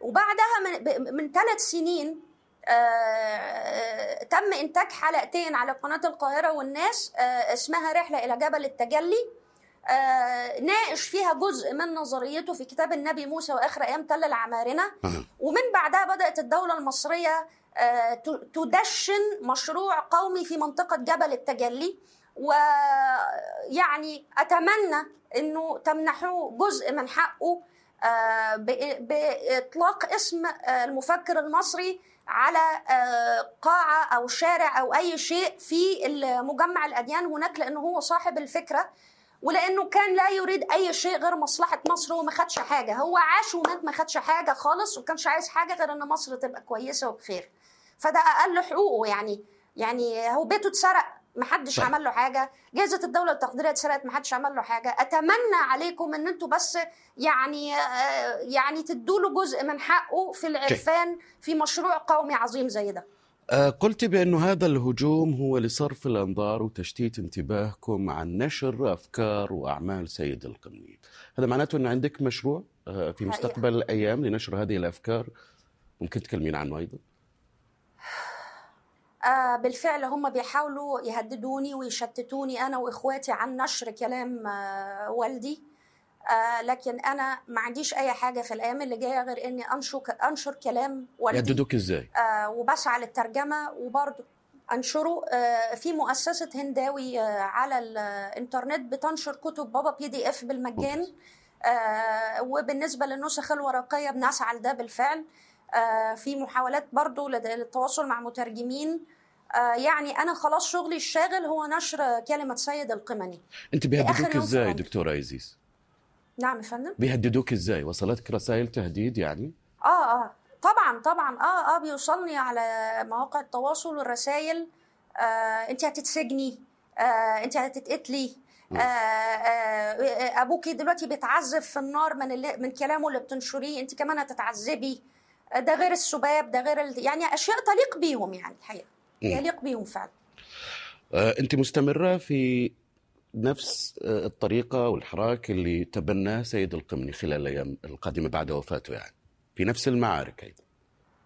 وبعدها 0.00 0.60
من, 0.64 1.14
من 1.14 1.32
ثلاث 1.32 1.60
سنين 1.60 2.20
آه 2.68 4.24
تم 4.24 4.52
إنتاج 4.52 4.92
حلقتين 4.92 5.54
على 5.54 5.72
قناة 5.72 6.00
القاهرة 6.04 6.52
والناس 6.52 7.12
آه 7.16 7.52
اسمها 7.52 7.92
رحلة 7.92 8.24
إلى 8.24 8.36
جبل 8.36 8.64
التجلي. 8.64 9.30
آه 9.88 10.60
ناقش 10.60 11.00
فيها 11.08 11.32
جزء 11.32 11.72
من 11.72 11.94
نظريته 11.94 12.52
في 12.52 12.64
كتاب 12.64 12.92
النبي 12.92 13.26
موسى 13.26 13.52
وآخر 13.52 13.82
أيام 13.82 14.06
تل 14.06 14.24
العمارنة. 14.24 14.92
ومن 15.40 15.62
بعدها 15.74 16.14
بدأت 16.14 16.38
الدولة 16.38 16.78
المصرية 16.78 17.48
تدشن 18.54 19.38
مشروع 19.42 20.00
قومي 20.10 20.44
في 20.44 20.56
منطقة 20.56 20.96
جبل 20.96 21.32
التجلي. 21.32 21.98
ويعني 22.36 24.26
أتمنى 24.38 25.06
أنه 25.36 25.78
تمنحوه 25.78 26.56
جزء 26.58 26.92
من 26.92 27.08
حقه 27.08 27.62
بإطلاق 28.98 30.12
اسم 30.14 30.46
المفكر 30.68 31.38
المصري 31.38 32.00
على 32.28 32.82
قاعة 33.62 34.04
أو 34.04 34.28
شارع 34.28 34.80
أو 34.80 34.94
أي 34.94 35.18
شيء 35.18 35.58
في 35.58 36.08
مجمع 36.42 36.86
الأديان 36.86 37.26
هناك 37.26 37.58
لأنه 37.58 37.80
هو 37.80 38.00
صاحب 38.00 38.38
الفكرة. 38.38 38.90
ولأنه 39.42 39.84
كان 39.88 40.14
لا 40.16 40.28
يريد 40.30 40.72
أي 40.72 40.92
شيء 40.92 41.18
غير 41.18 41.36
مصلحة 41.36 41.80
مصر 41.88 42.14
وما 42.14 42.30
خدش 42.30 42.58
حاجة. 42.58 42.94
هو 42.96 43.16
عاش 43.16 43.54
ومات 43.54 43.84
ما 43.84 43.92
خدش 43.92 44.16
حاجة 44.16 44.52
خالص 44.52 44.98
وكانش 44.98 45.26
عايز 45.26 45.48
حاجة 45.48 45.74
غير 45.74 45.92
إن 45.92 46.08
مصر 46.08 46.36
تبقى 46.36 46.60
كويسة 46.60 47.08
وبخير. 47.08 47.50
فده 48.00 48.18
أقل 48.18 48.62
حقوقه 48.62 49.08
يعني. 49.08 49.44
يعني 49.76 50.28
هو 50.28 50.44
بيته 50.44 50.68
اتسرق 50.68 51.04
ما 51.36 51.44
حدش. 51.44 51.80
عمل 51.80 52.04
له 52.04 52.10
حاجة. 52.10 52.50
جائزة 52.74 53.00
الدولة 53.04 53.32
التقديرية 53.32 53.70
اتسرقت 53.70 54.06
ما 54.06 54.12
حدش 54.12 54.34
عمل 54.34 54.54
له 54.54 54.62
حاجة. 54.62 54.96
أتمنى 54.98 55.60
عليكم 55.70 56.14
إن 56.14 56.28
أنتوا 56.28 56.48
بس 56.48 56.78
يعني 57.16 57.74
آه، 57.74 58.38
يعني 58.38 58.82
تدوا 58.82 59.20
له 59.20 59.34
جزء 59.34 59.64
من 59.64 59.80
حقه 59.80 60.32
في 60.32 60.46
العرفان 60.46 61.18
في 61.40 61.54
مشروع 61.54 61.96
قومي 61.96 62.34
عظيم 62.34 62.68
زي 62.68 62.92
ده. 62.92 63.06
آه، 63.50 63.70
قلت 63.70 64.04
بأن 64.04 64.34
هذا 64.34 64.66
الهجوم 64.66 65.34
هو 65.34 65.58
لصرف 65.58 66.06
الأنظار 66.06 66.62
وتشتيت 66.62 67.18
انتباهكم 67.18 68.10
عن 68.10 68.38
نشر 68.38 68.92
أفكار 68.92 69.52
وأعمال 69.52 70.08
سيد 70.08 70.44
القمني. 70.44 71.00
هذا 71.38 71.46
معناته 71.46 71.76
أن 71.76 71.86
عندك 71.86 72.22
مشروع 72.22 72.62
آه، 72.88 73.10
في 73.10 73.24
مستقبل 73.24 73.74
الأيام 73.74 74.24
لنشر 74.26 74.62
هذه 74.62 74.76
الأفكار؟ 74.76 75.26
ممكن 76.00 76.22
تكلمين 76.22 76.54
عنه 76.54 76.78
أيضا؟ 76.78 76.98
آه 79.24 79.56
بالفعل 79.56 80.04
هم 80.04 80.30
بيحاولوا 80.30 81.00
يهددوني 81.00 81.74
ويشتتوني 81.74 82.66
أنا 82.66 82.76
وإخواتي 82.78 83.32
عن 83.32 83.56
نشر 83.56 83.90
كلام 83.90 84.46
آه 84.46 85.10
والدي. 85.10 85.62
آه 86.30 86.62
لكن 86.62 87.00
أنا 87.00 87.38
ما 87.48 87.60
عنديش 87.60 87.94
أي 87.94 88.12
حاجة 88.12 88.40
في 88.40 88.54
الأيام 88.54 88.82
اللي 88.82 88.96
جاية 88.96 89.22
غير 89.22 89.44
إني 89.44 89.62
انشر 89.72 90.02
أنشر 90.28 90.54
كلام 90.54 91.06
والدي. 91.18 91.38
يهددوك 91.50 91.74
إزاي؟ 91.74 92.10
آه 92.16 92.50
وبسعى 92.50 93.00
للترجمة 93.00 93.70
وبرضه 93.70 94.24
أنشره. 94.72 95.24
آه 95.28 95.74
في 95.74 95.92
مؤسسة 95.92 96.48
هنداوي 96.54 97.20
آه 97.20 97.40
على 97.40 97.78
الإنترنت 97.78 98.92
بتنشر 98.92 99.36
كتب 99.36 99.72
بابا 99.72 99.90
PDF 99.90 100.44
بالمجان 100.44 101.06
آه 101.64 102.42
وبالنسبة 102.42 103.06
للنسخ 103.06 103.52
الورقية 103.52 104.10
بنسعى 104.10 104.56
لده 104.56 104.72
بالفعل. 104.72 105.18
آه 105.18 105.24
في 106.16 106.36
محاولات 106.36 106.86
برضه 106.92 107.30
لد- 107.30 107.46
للتواصل 107.46 108.06
مع 108.08 108.20
مترجمين. 108.20 109.00
آه 109.54 109.74
يعني 109.74 110.18
أنا 110.18 110.34
خلاص 110.34 110.66
شغلي 110.68 110.96
الشاغل 110.96 111.44
هو 111.44 111.66
نشر 111.66 112.20
كلمة 112.20 112.54
سيد 112.54 112.92
القمني. 112.92 113.40
آخر 113.74 113.88
بيهددوك 113.88 114.34
عمري. 114.66 114.72
دكتورة 114.72 115.12
إيزيس 115.12 115.56
نعم 116.38 116.56
يا 116.56 116.62
فندم. 116.62 116.94
بيهددوك 116.98 117.52
إزاي؟ 117.52 117.84
وصلتك 117.84 118.30
رسائل 118.30 118.68
تهديد 118.68 119.18
يعني؟ 119.18 119.52
آه 119.84 120.04
آه. 120.04 120.30
طبعا 120.62 121.00
طبعا. 121.04 121.38
آه 121.40 121.76
آه 121.76 121.78
بيوصلني 121.78 122.36
على 122.36 122.92
مواقع 123.08 123.40
التواصل 123.40 123.96
والرسائل. 123.96 124.68
آه 125.16 125.20
أنت 125.70 125.84
هتتسجني. 125.84 126.58
آه 126.98 127.02
أنت 127.44 127.56
هتتقتلي. 127.56 128.36
آه 128.72 128.76
آه 128.76 130.42
أبوكي 130.42 130.72
دلوقتي 130.72 131.06
بيتعذب 131.06 131.62
في 131.62 131.78
النار 131.78 132.14
من 132.14 132.32
اللي 132.32 132.56
من 132.56 132.70
كلامه 132.70 133.08
اللي 133.08 133.18
بتنشريه. 133.18 133.80
أنت 133.80 133.94
كمان 133.94 134.18
هتتعذبي. 134.18 135.02
آه، 135.02 135.09
ده 135.58 135.74
غير 135.74 135.92
السباب 135.92 136.50
ده 136.50 136.60
غير 136.60 136.80
ال... 136.80 137.04
يعني 137.04 137.34
أشياء 137.34 137.56
تليق 137.56 137.98
بيهم 137.98 138.34
يعني 138.34 138.54
الحقيقة. 138.60 138.86
مم. 139.22 139.30
يليق 139.30 139.60
بيهم 139.60 139.84
فعلا. 139.84 140.10
آه، 141.14 141.34
أنت 141.40 141.54
مستمرة 141.54 142.16
في 142.16 142.72
نفس 143.34 144.00
آه، 144.04 144.26
الطريقة 144.26 144.88
والحراك 144.88 145.50
اللي 145.50 145.84
تبناه 145.84 146.42
سيد 146.42 146.74
القمني 146.74 147.12
خلال 147.12 147.32
الأيام 147.40 147.76
القادمة 147.84 148.28
بعد 148.28 148.50
وفاته 148.50 148.92
يعني 148.94 149.14
في 149.56 149.64
نفس 149.64 149.88
المعارك 149.88 150.42
أيضا. 150.44 150.62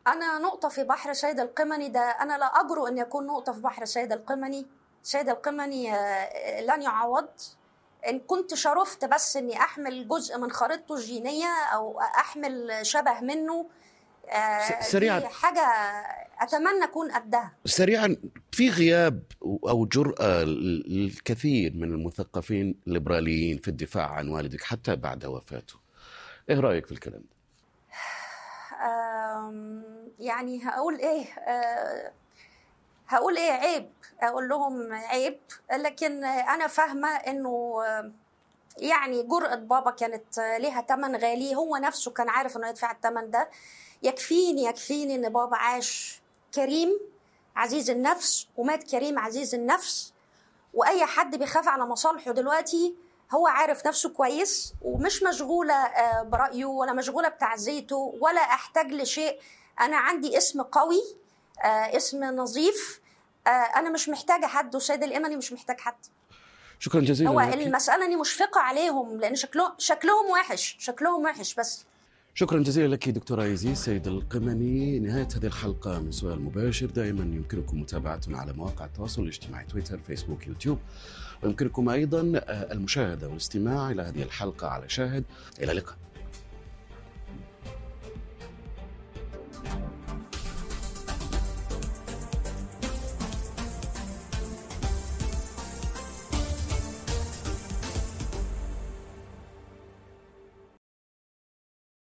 أنا 0.06 0.38
نقطة 0.38 0.68
في 0.68 0.84
بحر 0.84 1.12
سيد 1.12 1.40
القمني 1.40 1.88
ده 1.88 2.00
أنا 2.00 2.38
لا 2.38 2.46
أجرؤ 2.46 2.88
أن 2.88 2.98
يكون 2.98 3.26
نقطة 3.26 3.52
في 3.52 3.60
بحر 3.60 3.84
سيد 3.84 4.12
القمني. 4.12 4.66
سيد 5.02 5.28
القمني 5.28 5.94
آه، 5.94 6.60
لن 6.60 6.82
يعوض. 6.82 7.28
إن 8.08 8.18
كنت 8.18 8.54
شرفت 8.54 9.04
بس 9.04 9.37
إني 9.37 9.56
أحمل 9.56 10.08
جزء 10.08 10.38
من 10.38 10.50
خريطته 10.50 10.94
الجينية 10.94 11.52
أو 11.74 12.00
أحمل 12.00 12.78
شبه 12.82 13.20
منه 13.20 13.66
سريعاً. 14.80 15.18
دي 15.18 15.26
حاجة 15.26 15.66
أتمنى 16.40 16.84
أكون 16.84 17.12
قدها 17.12 17.52
سريعا 17.64 18.16
في 18.52 18.70
غياب 18.70 19.22
أو 19.42 19.87
جرأة 19.87 20.42
الكثير 20.42 21.72
من 21.74 21.92
المثقفين 21.92 22.74
الليبراليين 22.87 23.58
في 23.58 23.68
الدفاع 23.68 24.10
عن 24.10 24.28
والدك 24.28 24.62
حتى 24.62 24.96
بعد 24.96 25.24
وفاته. 25.24 25.74
إيه 26.50 26.60
رأيك 26.60 26.87
في 26.87 26.92
الكلام 26.92 27.20
ده؟ 27.20 27.34
يعني 30.18 30.64
هقول 30.64 30.98
إيه 30.98 31.24
آه، 31.38 32.12
هقول 33.08 33.37
إيه 33.37 33.52
عيب 33.52 33.90
أقول 34.22 34.48
لهم 34.48 34.92
عيب 34.92 35.38
لكن 35.72 36.24
أنا 36.24 36.66
فاهمة 36.66 37.08
إنه 37.08 37.82
آه، 37.87 38.10
يعني 38.78 39.22
جرأة 39.22 39.54
بابا 39.54 39.90
كانت 39.90 40.38
ليها 40.38 40.80
تمن 40.80 41.16
غالي 41.16 41.56
هو 41.56 41.76
نفسه 41.76 42.10
كان 42.10 42.28
عارف 42.28 42.56
إنه 42.56 42.68
يدفع 42.68 42.90
التمن 42.90 43.30
ده. 43.30 43.50
يكفيني 44.02 44.64
يكفيني 44.64 45.14
إن 45.14 45.28
بابا 45.32 45.56
عاش 45.56 46.20
كريم 46.54 47.00
عزيز 47.56 47.90
النفس 47.90 48.46
ومات 48.56 48.82
كريم 48.90 49.18
عزيز 49.18 49.54
النفس. 49.54 50.12
وأي 50.74 51.06
حد 51.06 51.37
بيخاف 51.37 51.68
على 51.68 51.87
مصالحه 51.87 52.32
دلوقتي 52.32 52.94
هو 53.32 53.46
عارف 53.46 53.87
نفسه 53.87 54.08
كويس 54.08 54.74
ومش 54.82 55.22
مشغولة 55.22 55.74
آه، 55.74 56.22
برأيه 56.22 56.64
ولا 56.64 56.92
مشغولة 56.92 57.28
بتعزيته 57.28 58.14
ولا 58.20 58.40
أحتاج 58.40 58.92
لشيء. 58.92 59.40
أنا 59.80 59.96
عندي 59.96 60.38
اسم 60.38 60.62
قوي 60.62 61.02
آه، 61.64 61.96
اسم 61.96 62.24
نظيف 62.24 63.00
آه، 63.46 63.50
أنا 63.50 63.90
مش 63.90 64.08
محتاجة 64.08 64.46
حد 64.46 64.76
وسيد 64.76 65.02
الأمني 65.02 65.37
مش 65.37 65.52
محتاج 65.52 65.80
حد. 65.80 65.96
شكرا 66.84 67.00
جزيلا 67.00 67.30
هو 67.30 67.40
لك. 67.40 67.54
المسألة 67.54 68.04
إني 68.04 68.16
مشفقة 68.16 68.60
عليهم 68.60 69.20
لأن 69.20 69.34
شكلهم 69.34 69.72
شكلهم 69.78 70.30
وحش 70.30 70.76
شكلهم 70.78 71.24
وحش 71.24 71.54
بس. 71.54 71.84
شكرا 72.34 72.62
جزيلا 72.62 72.94
لك 72.94 73.08
دكتورة 73.08 73.42
ايزي 73.42 73.74
سيد 73.74 74.06
القمني 74.06 74.98
نهاية 74.98 75.28
هذه 75.36 75.46
الحلقة 75.46 76.00
من 76.00 76.12
سؤال 76.12 76.40
مباشر. 76.42 76.86
دائما 76.86 77.22
يمكنكم 77.22 77.80
متابعتنا 77.80 78.38
على 78.38 78.52
مواقع 78.52 78.84
التواصل 78.84 79.22
الاجتماعي 79.22 79.64
تويتر 79.64 79.98
فيسبوك 79.98 80.46
يوتيوب. 80.46 80.78
ويمكنكم 81.42 81.88
أيضا 81.88 82.32
آه، 82.36 82.72
المشاهدة 82.72 83.28
والاستماع 83.28 83.90
إلى 83.90 84.02
هذه 84.02 84.22
الحلقة 84.22 84.68
على 84.68 84.88
شاهد. 84.88 85.24
إلى 85.60 85.72
اللقاء. 85.72 85.96